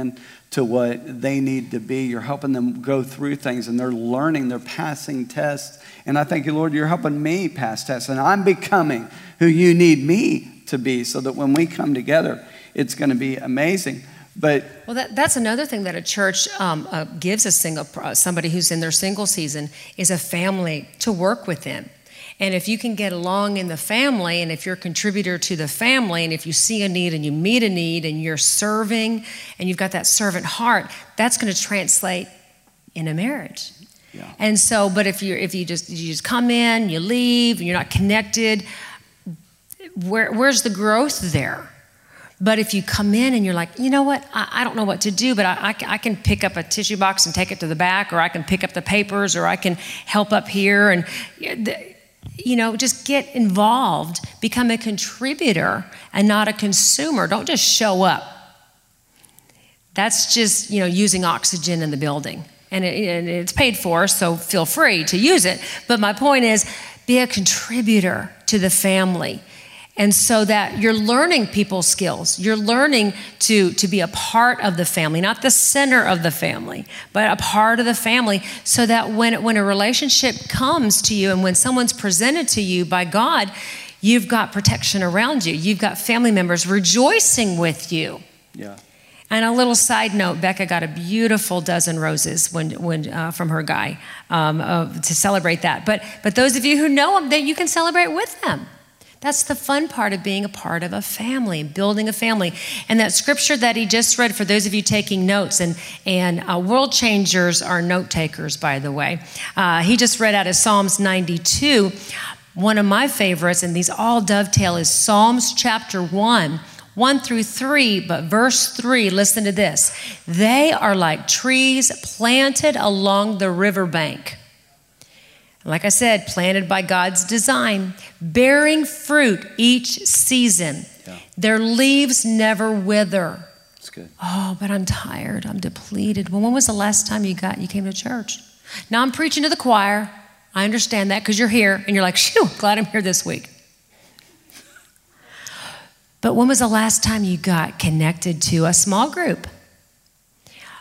[0.51, 2.03] into what they need to be.
[2.03, 5.81] You're helping them go through things and they're learning, they're passing tests.
[6.05, 8.09] And I thank you, Lord, you're helping me pass tests.
[8.09, 9.07] And I'm becoming
[9.39, 13.15] who you need me to be so that when we come together, it's going to
[13.15, 14.03] be amazing.
[14.35, 18.13] But well, that, that's another thing that a church um, uh, gives a single uh,
[18.13, 21.89] somebody who's in their single season is a family to work with them.
[22.41, 25.55] And if you can get along in the family, and if you're a contributor to
[25.55, 28.35] the family, and if you see a need and you meet a need, and you're
[28.35, 29.23] serving,
[29.59, 32.27] and you've got that servant heart, that's going to translate
[32.95, 33.71] in a marriage.
[34.11, 34.27] Yeah.
[34.39, 37.67] And so, but if you if you just you just come in, you leave, and
[37.67, 38.65] you're not connected,
[40.03, 41.69] where, where's the growth there?
[42.41, 44.83] But if you come in and you're like, you know what, I, I don't know
[44.83, 47.51] what to do, but I, I, I, can pick up a tissue box and take
[47.51, 50.33] it to the back, or I can pick up the papers, or I can help
[50.33, 50.89] up here.
[50.89, 51.05] And,
[52.37, 57.27] you know, just get involved, become a contributor and not a consumer.
[57.27, 58.23] Don't just show up.
[59.93, 62.45] That's just, you know, using oxygen in the building.
[62.71, 65.61] And, it, and it's paid for, so feel free to use it.
[65.87, 66.65] But my point is
[67.05, 69.41] be a contributor to the family
[69.97, 74.77] and so that you're learning people's skills you're learning to to be a part of
[74.77, 78.85] the family not the center of the family but a part of the family so
[78.85, 83.03] that when when a relationship comes to you and when someone's presented to you by
[83.03, 83.51] god
[83.99, 88.21] you've got protection around you you've got family members rejoicing with you
[88.53, 88.77] yeah
[89.33, 93.47] and a little side note: Becca got a beautiful dozen roses when, when uh, from
[93.47, 93.97] her guy
[94.29, 95.85] um, uh, to celebrate that.
[95.85, 98.67] But but those of you who know them, that you can celebrate with them.
[99.21, 102.53] That's the fun part of being a part of a family, building a family.
[102.89, 106.43] And that scripture that he just read, for those of you taking notes, and, and
[106.49, 109.21] uh, world changers are note takers, by the way.
[109.55, 111.91] Uh, he just read out of Psalms 92.
[112.55, 116.59] One of my favorites, and these all dovetail, is Psalms chapter 1.
[116.95, 119.95] 1 through 3, but verse 3, listen to this.
[120.27, 124.39] They are like trees planted along the riverbank
[125.63, 130.85] like I said, planted by God's design, bearing fruit each season.
[131.05, 131.19] Yeah.
[131.37, 133.47] Their leaves never wither.
[133.75, 134.09] That's good.
[134.21, 135.45] Oh, but I'm tired.
[135.45, 136.29] I'm depleted.
[136.29, 138.39] Well, when was the last time you got you came to church?
[138.89, 140.09] Now I'm preaching to the choir.
[140.53, 143.49] I understand that because you're here and you're like, shoo, glad I'm here this week.
[146.21, 149.47] But when was the last time you got connected to a small group?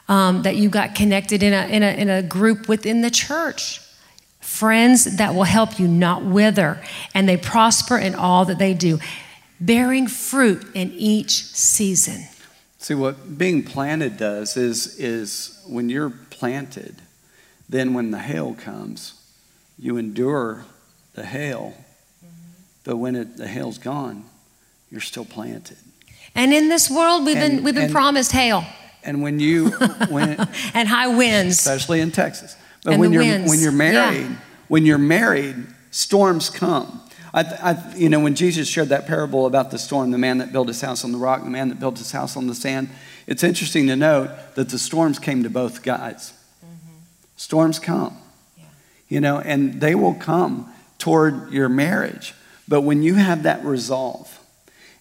[0.08, 3.80] Um, that you got connected in a, in, a, in a group within the church?
[4.61, 6.79] Friends that will help you not wither,
[7.14, 8.99] and they prosper in all that they do,
[9.59, 12.29] bearing fruit in each season.
[12.77, 16.96] See, what being planted does is, is when you're planted,
[17.70, 19.14] then when the hail comes,
[19.79, 20.66] you endure
[21.14, 21.73] the hail.
[21.73, 22.29] Mm-hmm.
[22.85, 24.25] But when it, the hail's gone,
[24.90, 25.79] you're still planted.
[26.35, 28.64] And in this world, we've and, been, we've been and, promised hail.
[29.05, 29.70] And when you,
[30.11, 30.37] when,
[30.75, 32.57] and high winds, especially in Texas.
[32.85, 33.49] But and when you're winds.
[33.49, 34.37] when you're married, yeah.
[34.70, 35.56] When you're married,
[35.90, 37.02] storms come.
[37.35, 40.52] I, I, you know, when Jesus shared that parable about the storm, the man that
[40.52, 42.88] built his house on the rock, the man that built his house on the sand,
[43.26, 46.33] it's interesting to note that the storms came to both guys.
[46.64, 46.94] Mm-hmm.
[47.37, 48.16] Storms come,
[48.56, 48.66] yeah.
[49.09, 52.33] you know, and they will come toward your marriage.
[52.68, 54.38] But when you have that resolve,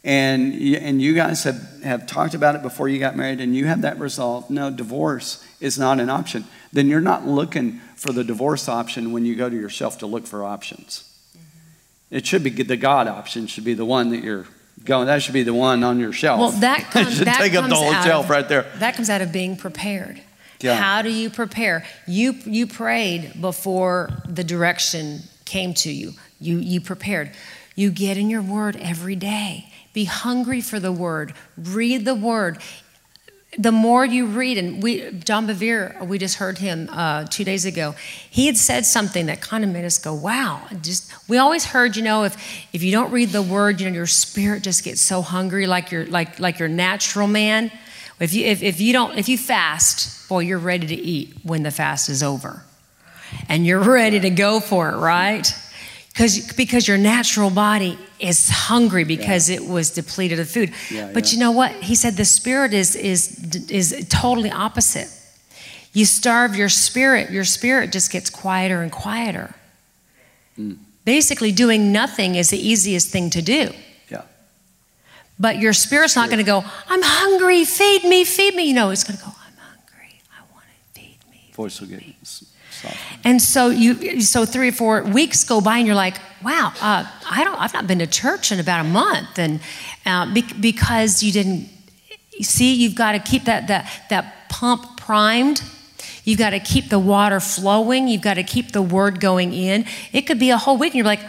[0.03, 3.65] and and you guys have, have talked about it before you got married, and you
[3.65, 8.23] have that resolve, no, divorce is not an option then you're not looking for the
[8.23, 11.03] divorce option when you go to yourself to look for options.
[11.35, 12.15] Mm-hmm.
[12.15, 14.45] It should be the God option, should be the one that you're
[14.85, 15.07] going.
[15.07, 16.39] That should be the one on your shelf.
[16.39, 18.71] Well, that, comes, should that take up the whole shelf of, right there.
[18.77, 20.21] That comes out of being prepared.
[20.61, 20.75] Yeah.
[20.75, 21.85] How do you prepare?
[22.05, 26.11] You you prayed before the direction came to you.
[26.41, 27.31] You you prepared.
[27.75, 29.68] You get in your word every day.
[29.99, 31.33] Be hungry for the word.
[31.57, 32.59] Read the word
[33.57, 37.65] the more you read, and we, John Bevere, we just heard him uh, two days
[37.65, 37.95] ago.
[38.29, 41.97] He had said something that kind of made us go, "Wow!" Just we always heard,
[41.97, 42.37] you know, if
[42.71, 45.91] if you don't read the Word, you know, your spirit just gets so hungry, like
[45.91, 47.69] your like like your natural man.
[48.21, 51.63] If you if, if you don't if you fast, boy, you're ready to eat when
[51.63, 52.63] the fast is over,
[53.49, 55.53] and you're ready to go for it, right?
[56.19, 59.55] Because because your natural body is hungry because yeah.
[59.55, 60.73] it was depleted of food.
[60.91, 61.31] Yeah, but yeah.
[61.33, 61.71] you know what?
[61.75, 65.07] He said the spirit is is is totally opposite.
[65.93, 69.55] You starve your spirit, your spirit just gets quieter and quieter.
[70.59, 70.79] Mm.
[71.05, 73.71] Basically, doing nothing is the easiest thing to do.
[74.09, 74.23] Yeah.
[75.39, 78.67] But your spirit's not going to go, I'm hungry, feed me, feed me.
[78.67, 80.21] You know, it's going to go, I'm hungry.
[80.37, 81.51] I want to feed me.
[81.53, 82.03] Voice will get.
[83.23, 87.05] And so you, so three or four weeks go by, and you're like, "Wow, uh,
[87.29, 89.59] I don't, I've not been to church in about a month," and
[90.05, 91.69] uh, be, because you didn't
[92.39, 95.61] you see, you've got to keep that that that pump primed.
[96.23, 98.07] You've got to keep the water flowing.
[98.07, 99.85] You've got to keep the word going in.
[100.13, 101.19] It could be a whole week, and you're like,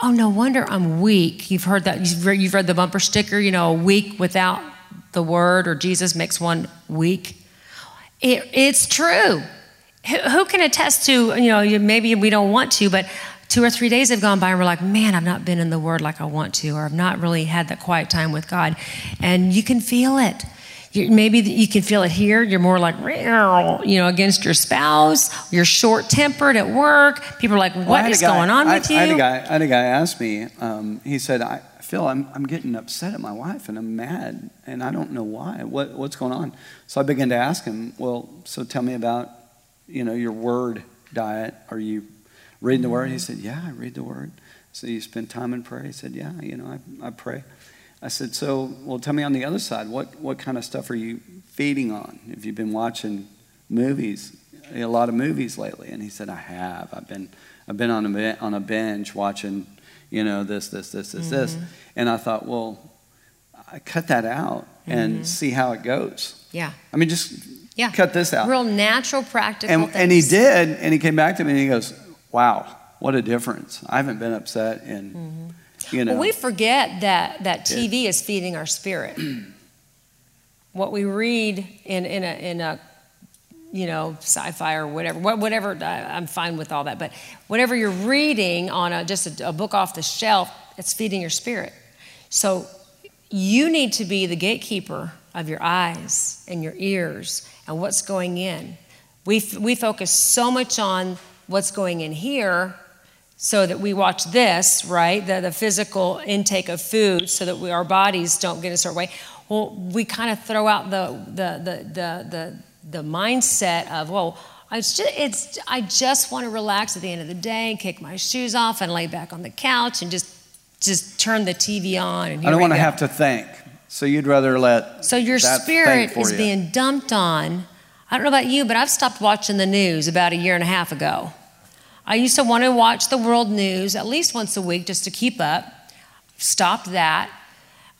[0.00, 2.00] "Oh, no wonder I'm weak." You've heard that.
[2.00, 3.38] You've read, you've read the bumper sticker.
[3.38, 4.60] You know, a week without
[5.12, 7.36] the word, or Jesus makes one weak.
[8.20, 9.42] It, it's true.
[10.06, 13.06] Who, can attest to, you know, maybe we don't want to, but
[13.48, 15.70] two or three days have gone by and we're like, man, I've not been in
[15.70, 18.48] the Word like I want to, or I've not really had that quiet time with
[18.48, 18.76] God.
[19.20, 20.44] And you can feel it.
[20.92, 22.42] You, maybe you can feel it here.
[22.42, 25.52] You're more like, you know, against your spouse.
[25.52, 27.22] You're short tempered at work.
[27.38, 28.96] People are like, what well, is guy, going on I, with you?
[28.96, 32.06] I had a guy, I had a guy ask me, um, he said, I, Phil,
[32.06, 35.64] I'm, I'm getting upset at my wife and I'm mad and I don't know why.
[35.64, 36.52] What, what's going on?
[36.86, 39.30] So I began to ask him, well, so tell me about,
[39.86, 40.82] you know, your word
[41.12, 41.54] diet.
[41.70, 42.06] Are you
[42.60, 43.10] reading the word?
[43.10, 44.32] He said, yeah, I read the word.
[44.72, 45.84] So you spend time in prayer?
[45.84, 47.44] He said, yeah, you know, I, I pray.
[48.02, 50.90] I said, so, well, tell me on the other side, what, what kind of stuff
[50.90, 52.20] are you feeding on?
[52.28, 53.26] Have you been watching
[53.70, 54.36] movies,
[54.74, 55.88] a lot of movies lately?
[55.88, 56.90] And he said, I have.
[56.92, 57.30] I've been,
[57.66, 59.66] I've been on a, on a binge watching
[60.10, 61.34] you know, this, this, this, this, mm-hmm.
[61.34, 61.56] this.
[61.94, 62.78] And I thought, well,
[63.70, 65.24] I cut that out and mm-hmm.
[65.24, 66.46] see how it goes.
[66.52, 66.72] Yeah.
[66.92, 67.32] I mean, just
[67.76, 67.92] yeah.
[67.92, 68.48] cut this out.
[68.48, 69.72] Real natural, practical.
[69.72, 71.94] And, and, he did, and he came back to me and he goes,
[72.32, 72.66] wow,
[72.98, 73.84] what a difference.
[73.86, 75.96] I haven't been upset in, mm-hmm.
[75.96, 76.12] you know.
[76.12, 79.18] Well, we forget that, that TV is feeding our spirit.
[80.72, 82.80] what we read in, in, a, in a
[83.72, 85.72] you know, sci-fi or whatever, whatever.
[85.82, 87.12] I'm fine with all that, but
[87.46, 91.30] whatever you're reading on a, just a, a book off the shelf, it's feeding your
[91.30, 91.74] spirit.
[92.30, 92.66] So
[93.30, 98.38] you need to be the gatekeeper of your eyes and your ears and what's going
[98.38, 98.76] in.
[99.24, 102.74] We, we focus so much on what's going in here
[103.36, 105.24] so that we watch this, right?
[105.24, 108.76] The, the physical intake of food so that we, our bodies don't get in a
[108.76, 109.10] certain way.
[109.48, 112.56] Well, we kind of throw out the, the, the, the, the
[112.88, 114.38] the mindset of, well,
[114.70, 117.78] it's just, it's, I just want to relax at the end of the day and
[117.78, 120.32] kick my shoes off and lay back on the couch and just,
[120.80, 122.30] just turn the TV on.
[122.30, 123.48] And I don't want to have to think.
[123.88, 125.04] So you'd rather let.
[125.04, 126.36] So your spirit is you.
[126.36, 127.66] being dumped on.
[128.10, 130.62] I don't know about you, but I've stopped watching the news about a year and
[130.62, 131.32] a half ago.
[132.06, 135.04] I used to want to watch the world news at least once a week just
[135.04, 135.64] to keep up.
[136.38, 137.30] Stopped that.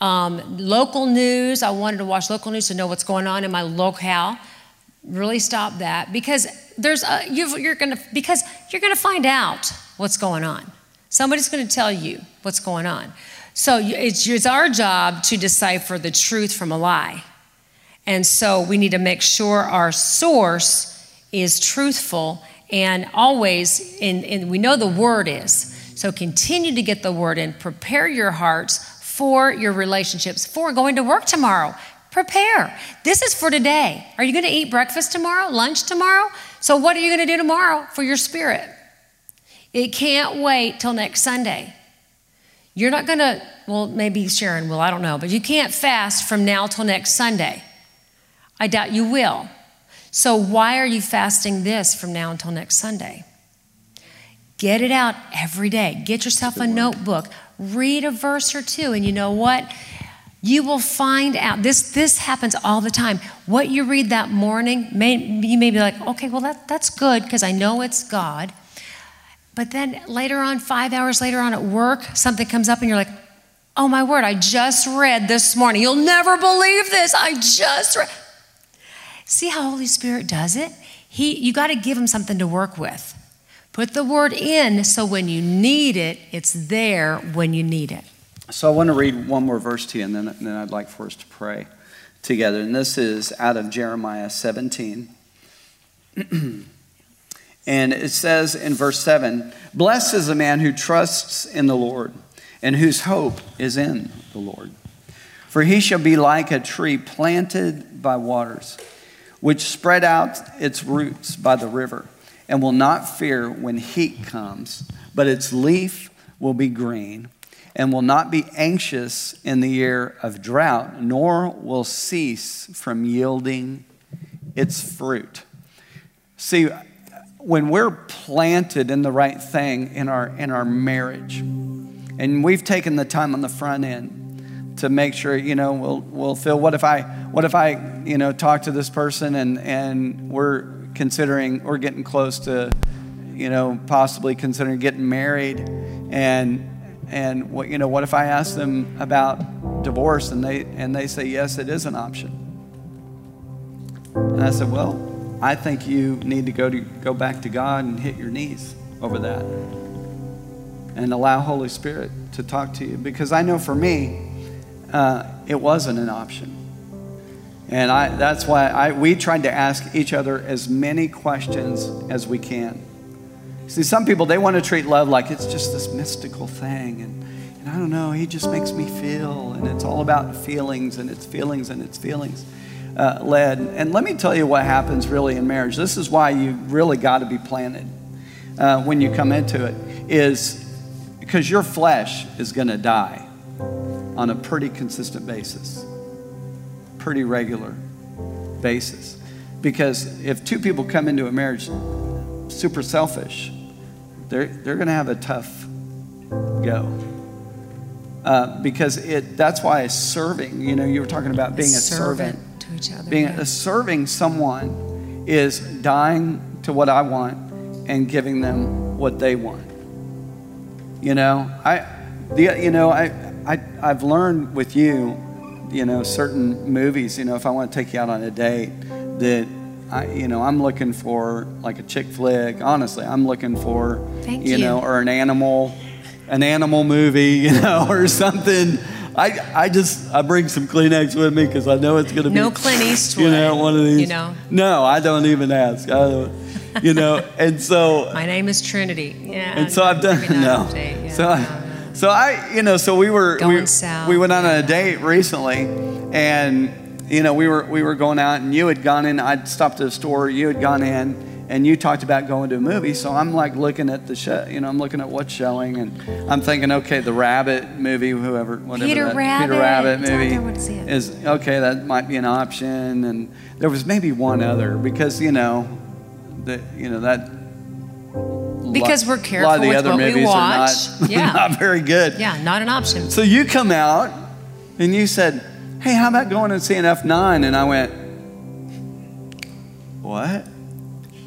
[0.00, 3.50] Um, local news, I wanted to watch local news to know what's going on in
[3.50, 4.38] my locale
[5.06, 9.24] really stop that because there's a, you are going to because you're going to find
[9.24, 10.70] out what's going on
[11.08, 13.12] somebody's going to tell you what's going on
[13.58, 17.24] so it's, it's our job to decipher the truth from a lie
[18.06, 20.92] and so we need to make sure our source
[21.32, 27.12] is truthful and always in we know the word is so continue to get the
[27.12, 31.74] word in prepare your hearts for your relationships for going to work tomorrow
[32.16, 32.74] Prepare.
[33.04, 34.06] This is for today.
[34.16, 36.30] Are you going to eat breakfast tomorrow, lunch tomorrow?
[36.60, 38.66] So, what are you going to do tomorrow for your spirit?
[39.74, 41.74] It can't wait till next Sunday.
[42.76, 46.28] You're not going to, well, maybe Sharon will, I don't know, but you can't fast
[46.28, 47.64] from now till next Sunday.
[48.60, 49.48] I doubt you will.
[50.10, 53.24] So, why are you fasting this from now until next Sunday?
[54.58, 56.02] Get it out every day.
[56.04, 57.28] Get yourself a notebook.
[57.58, 58.92] Read a verse or two.
[58.92, 59.72] And you know what?
[60.42, 64.86] you will find out this this happens all the time what you read that morning
[64.92, 68.52] may, you may be like okay well that, that's good because i know it's god
[69.56, 72.96] but then later on five hours later on at work something comes up and you're
[72.96, 73.08] like
[73.76, 75.82] oh my word i just read this morning.
[75.82, 77.12] You'll never believe this.
[77.12, 78.08] I just read
[79.24, 80.70] see how holy spirit does it?
[81.08, 83.14] He you got to give him something to work with.
[83.72, 88.04] Put the word in so when you need it it's there when you need it.
[88.50, 90.88] So I want to read one more verse to you, and then, then I'd like
[90.88, 91.66] for us to pray
[92.22, 92.60] together.
[92.60, 95.08] And this is out of Jeremiah 17.
[97.66, 102.12] and it says in verse 7 Blessed is the man who trusts in the Lord
[102.62, 104.70] and whose hope is in the Lord.
[105.48, 108.76] For he shall be like a tree planted by waters,
[109.40, 112.06] which spread out its roots by the river,
[112.48, 117.28] and will not fear when heat comes, but its leaf will be green
[117.74, 123.84] and will not be anxious in the year of drought, nor will cease from yielding
[124.54, 125.42] its fruit.
[126.38, 126.68] See,
[127.46, 132.96] when we're planted in the right thing in our, in our marriage, and we've taken
[132.96, 136.74] the time on the front end to make sure, you know, we'll, we'll feel what
[136.74, 141.64] if I, what if I, you know, talk to this person and, and we're considering
[141.64, 142.72] or getting close to,
[143.32, 145.60] you know, possibly considering getting married,
[146.10, 146.72] and
[147.08, 151.06] and what you know, what if I ask them about divorce and they and they
[151.06, 152.32] say yes, it is an option.
[154.14, 157.84] And I said, well, I think you need to go to go back to God
[157.84, 159.42] and hit your knees over that,
[160.96, 164.30] and allow Holy Spirit to talk to you because I know for me,
[164.92, 166.54] uh, it wasn't an option.
[167.68, 172.26] And I, that's why I, we tried to ask each other as many questions as
[172.26, 172.80] we can.
[173.66, 177.02] See, some people, they want to treat love like it's just this mystical thing.
[177.02, 177.24] And,
[177.58, 179.52] and I don't know, he just makes me feel.
[179.54, 182.44] And it's all about feelings and it's feelings and it's feelings
[182.96, 183.58] uh, led.
[183.58, 185.76] And let me tell you what happens really in marriage.
[185.76, 187.86] This is why you really got to be planted
[188.58, 189.74] uh, when you come into it,
[190.10, 190.64] is
[191.20, 193.26] because your flesh is going to die
[193.58, 195.84] on a pretty consistent basis
[197.06, 197.70] pretty regular
[198.60, 199.16] basis.
[199.60, 201.70] Because if two people come into a marriage
[202.48, 203.52] super selfish,
[204.28, 205.64] they're, they're going to have a tough
[206.28, 206.92] go.
[208.24, 212.36] Uh, because it, that's why serving, you know, you were talking about being a, servant,
[212.76, 213.08] each other.
[213.10, 213.40] Being yeah.
[213.40, 217.36] a serving someone is dying to what I want
[217.88, 219.64] and giving them what they want.
[221.02, 221.86] You know, I,
[222.34, 223.12] the, you know, I,
[223.46, 225.22] I, I've learned with you
[225.70, 228.30] you know, certain movies, you know, if I want to take you out on a
[228.30, 228.70] date,
[229.18, 229.46] that
[229.90, 232.60] I, you know, I'm looking for like a chick flick.
[232.60, 235.76] Honestly, I'm looking for, you, you know, or an animal,
[236.28, 238.78] an animal movie, you know, or something.
[239.16, 242.30] I, I just I bring some Kleenex with me because I know it's going to
[242.30, 243.24] be no Clint Eastwood.
[243.24, 244.00] You know, one of these.
[244.00, 244.34] You know.
[244.50, 245.88] No, I don't even ask.
[245.88, 246.32] I don't,
[246.82, 248.10] you know, and so.
[248.12, 249.16] My name is Trinity.
[249.18, 249.58] Yeah.
[249.58, 250.68] And so I've done no.
[250.74, 251.28] Yeah, so.
[251.28, 251.62] I,
[251.94, 254.06] so I, you know, so we were going we, south.
[254.06, 255.60] we went on a date recently,
[256.12, 259.18] and you know, we were we were going out, and you had gone in.
[259.18, 260.28] I'd stopped at a store.
[260.28, 262.94] You had gone in, and you talked about going to a movie.
[262.94, 264.46] So I'm like looking at the show.
[264.48, 268.56] You know, I'm looking at what's showing, and I'm thinking, okay, the Rabbit movie, whoever,
[268.56, 269.48] whatever Peter that Rabbit.
[269.48, 271.60] Peter Rabbit movie is okay.
[271.60, 275.68] That might be an option, and there was maybe one other because you know,
[276.44, 277.30] that you know that
[278.72, 280.70] because we're careful a lot of the with other what movies we watch.
[280.70, 281.32] Are not, yeah.
[281.32, 282.18] not very good.
[282.18, 283.10] Yeah, not an option.
[283.10, 284.12] So you come out
[284.78, 285.44] and you said,
[285.80, 287.92] "Hey, how about going and seeing F9?" And I went,
[290.02, 290.46] "What?"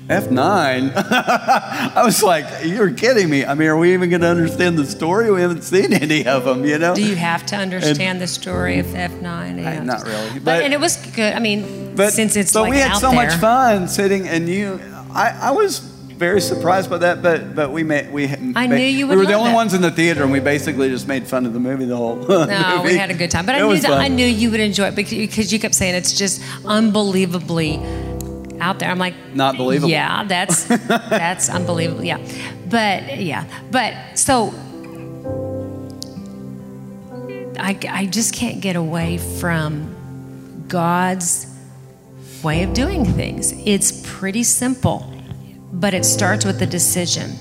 [0.09, 0.91] F9?
[0.95, 3.45] I was like, you're kidding me.
[3.45, 5.31] I mean, are we even going to understand the story?
[5.31, 6.95] We haven't seen any of them, you know?
[6.95, 9.23] Do you have to understand and, the story of F9?
[9.23, 10.31] I, not really.
[10.33, 11.33] But, but, and it was good.
[11.33, 13.27] I mean, but, since it's but like we had so there.
[13.27, 14.79] much fun sitting, and you,
[15.11, 18.27] I, I was very surprised by that, but but we made we.
[18.55, 19.17] I knew you would.
[19.17, 19.55] We were the only it.
[19.55, 22.15] ones in the theater, and we basically just made fun of the movie the whole.
[22.27, 22.89] No, movie.
[22.89, 24.95] we had a good time, but I knew that I knew you would enjoy it
[24.95, 27.77] because you kept saying it's just unbelievably
[28.61, 28.89] out there.
[28.89, 29.89] I'm like, not believable.
[29.89, 32.03] Yeah, that's that's unbelievable.
[32.03, 32.17] Yeah,
[32.69, 34.53] but yeah, but so.
[37.61, 41.45] I, I just can't get away from God's
[42.41, 43.51] way of doing things.
[43.65, 45.13] It's pretty simple
[45.71, 47.31] but it starts with a decision.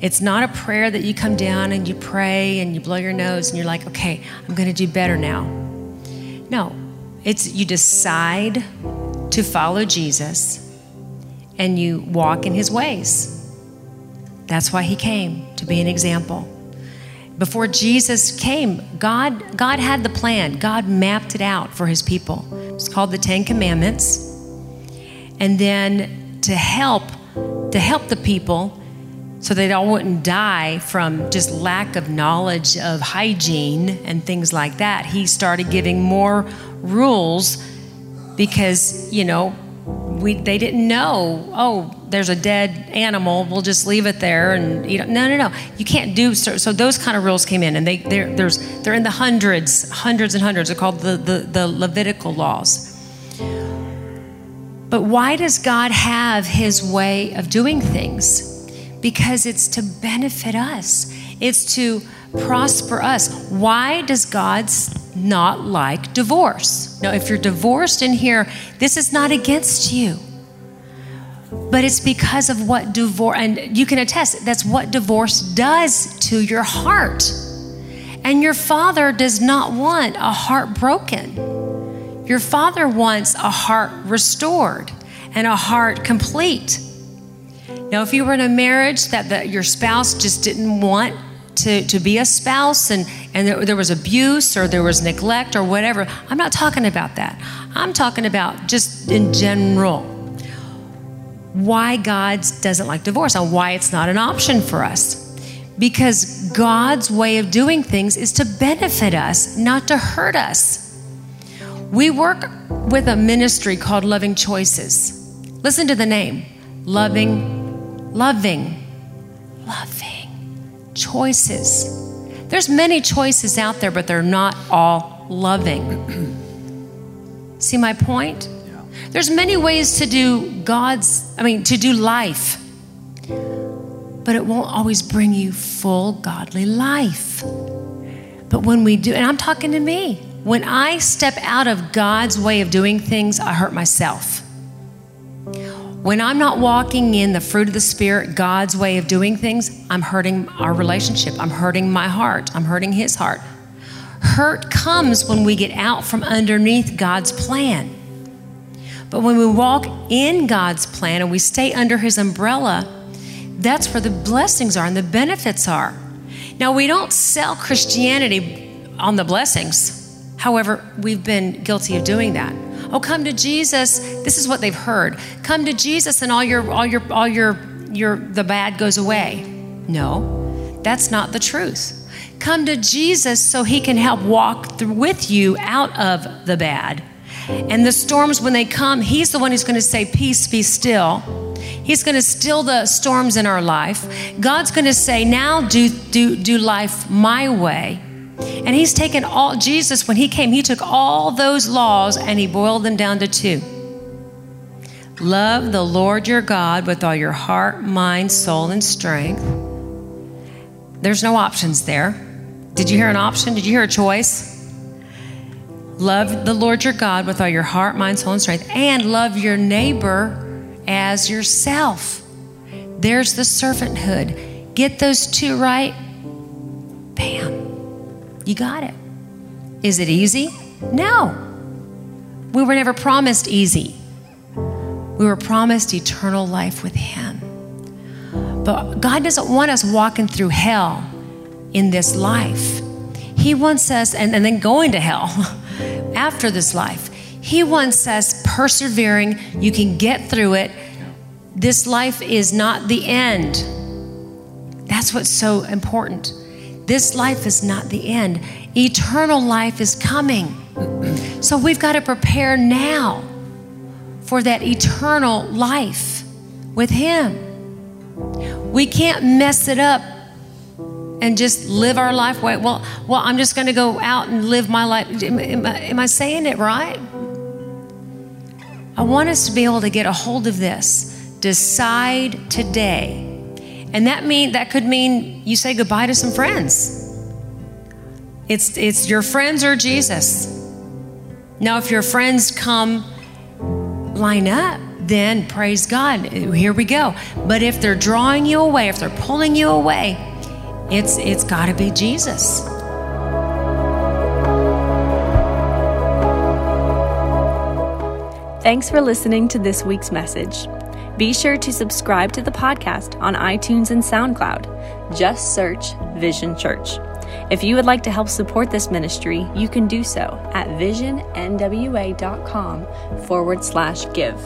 [0.00, 3.12] It's not a prayer that you come down and you pray and you blow your
[3.12, 5.44] nose and you're like, okay, I'm going to do better now.
[6.50, 6.74] No,
[7.24, 8.64] it's you decide
[9.30, 10.64] to follow Jesus
[11.58, 13.34] and you walk in his ways.
[14.46, 16.48] That's why he came to be an example.
[17.36, 20.58] Before Jesus came, God, God had the plan.
[20.58, 22.46] God mapped it out for his people.
[22.74, 24.18] It's called the Ten Commandments.
[25.38, 27.04] And then to help
[27.70, 28.80] to help the people
[29.40, 34.78] so they all wouldn't die from just lack of knowledge of hygiene and things like
[34.78, 35.06] that.
[35.06, 36.42] He started giving more
[36.80, 37.62] rules
[38.38, 44.06] because, you know, we, they didn't know, oh, there's a dead animal, we'll just leave
[44.06, 44.54] it there.
[44.54, 45.56] And, you know, no, no, no.
[45.76, 46.56] You can't do so.
[46.56, 49.90] So those kind of rules came in, and they, they're, there's, they're in the hundreds,
[49.90, 50.68] hundreds and hundreds.
[50.68, 52.96] They're called the, the, the Levitical laws.
[54.88, 58.70] But why does God have his way of doing things?
[59.00, 62.00] Because it's to benefit us, it's to
[62.32, 63.48] prosper us.
[63.50, 64.70] Why does God
[65.16, 67.00] not like divorce?
[67.02, 70.16] Now, if you're divorced in here, this is not against you.
[71.50, 76.40] But it's because of what divorce, and you can attest, that's what divorce does to
[76.40, 77.24] your heart.
[78.24, 81.58] And your father does not want a heart broken.
[82.28, 84.92] Your Father wants a heart restored
[85.34, 86.78] and a heart complete.
[87.90, 91.16] Now, if you were in a marriage that the, your spouse just didn't want
[91.64, 95.56] to, to be a spouse and, and there, there was abuse or there was neglect
[95.56, 97.40] or whatever, I'm not talking about that.
[97.74, 100.02] I'm talking about just in general.
[101.52, 105.26] why God doesn't like divorce and why it's not an option for us.
[105.78, 110.84] Because God's way of doing things is to benefit us, not to hurt us.
[111.90, 115.14] We work with a ministry called Loving Choices.
[115.62, 116.44] Listen to the name
[116.84, 118.84] Loving, Loving,
[119.66, 119.97] Loving
[120.98, 122.48] Choices.
[122.48, 126.36] There's many choices out there, but they're not all loving.
[127.58, 128.48] See my point?
[129.10, 132.62] There's many ways to do God's, I mean, to do life,
[133.28, 137.42] but it won't always bring you full godly life.
[138.48, 142.38] But when we do, and I'm talking to me, when I step out of God's
[142.38, 144.42] way of doing things, I hurt myself.
[146.08, 149.84] When I'm not walking in the fruit of the Spirit, God's way of doing things,
[149.90, 151.34] I'm hurting our relationship.
[151.38, 152.48] I'm hurting my heart.
[152.56, 153.40] I'm hurting His heart.
[154.22, 157.94] Hurt comes when we get out from underneath God's plan.
[159.10, 162.88] But when we walk in God's plan and we stay under His umbrella,
[163.58, 165.94] that's where the blessings are and the benefits are.
[166.58, 170.24] Now, we don't sell Christianity on the blessings.
[170.38, 172.67] However, we've been guilty of doing that.
[172.90, 173.98] Oh, come to Jesus.
[173.98, 175.18] This is what they've heard.
[175.42, 177.58] Come to Jesus and all your all your all your
[177.92, 179.42] your the bad goes away.
[179.88, 180.80] No.
[180.82, 181.94] That's not the truth.
[182.38, 187.02] Come to Jesus so he can help walk through with you out of the bad.
[187.48, 190.62] And the storms, when they come, He's the one who's going to say, Peace, be
[190.62, 191.22] still.
[191.58, 194.06] He's going to still the storms in our life.
[194.38, 198.02] God's going to say, Now do, do, do life my way.
[198.40, 202.46] And He's taken all, Jesus, when He came, He took all those laws and He
[202.46, 203.60] boiled them down to two.
[205.20, 209.42] Love the Lord your God with all your heart, mind, soul, and strength.
[211.00, 212.12] There's no options there.
[212.74, 213.54] Did you hear an option?
[213.54, 214.56] Did you hear a choice?
[215.98, 219.36] Love the Lord your God with all your heart, mind, soul, and strength, and love
[219.36, 220.44] your neighbor
[220.86, 222.22] as yourself.
[222.98, 224.74] There's the servanthood.
[224.74, 225.94] Get those two right,
[227.14, 227.67] bam,
[228.48, 228.94] you got it.
[229.82, 230.48] Is it easy?
[230.92, 231.36] No.
[232.52, 233.94] We were never promised easy.
[234.56, 238.64] We were promised eternal life with Him.
[238.64, 241.08] But God doesn't want us walking through hell
[241.72, 242.80] in this life.
[243.36, 245.28] He wants us, and, and then going to hell.
[246.18, 247.12] after this life.
[247.40, 249.38] He wants us persevering.
[249.60, 250.70] You can get through it.
[251.54, 253.64] This life is not the end.
[254.88, 256.32] That's what's so important.
[256.88, 258.40] This life is not the end.
[258.74, 260.56] Eternal life is coming.
[261.42, 263.22] So we've got to prepare now
[264.22, 266.22] for that eternal life
[266.74, 268.72] with Him.
[268.72, 270.00] We can't mess it up
[271.20, 272.56] and just live our life way.
[272.56, 275.22] Well, well, I'm just going to go out and live my life.
[275.22, 276.98] Am, am, I, am I saying it right?
[278.96, 281.36] I want us to be able to get a hold of this.
[281.40, 283.27] Decide today.
[283.92, 287.04] And that mean that could mean you say goodbye to some friends.
[288.48, 290.54] It's it's your friends or Jesus.
[291.60, 293.04] Now if your friends come
[294.14, 296.20] line up, then praise God.
[296.26, 297.14] Here we go.
[297.46, 300.16] But if they're drawing you away, if they're pulling you away,
[300.90, 302.66] it's it's got to be Jesus.
[308.62, 310.68] Thanks for listening to this week's message.
[311.18, 315.18] Be sure to subscribe to the podcast on iTunes and SoundCloud.
[315.18, 317.00] Just search Vision Church.
[317.50, 322.86] If you would like to help support this ministry, you can do so at visionnwa.com
[323.26, 324.40] forward slash give.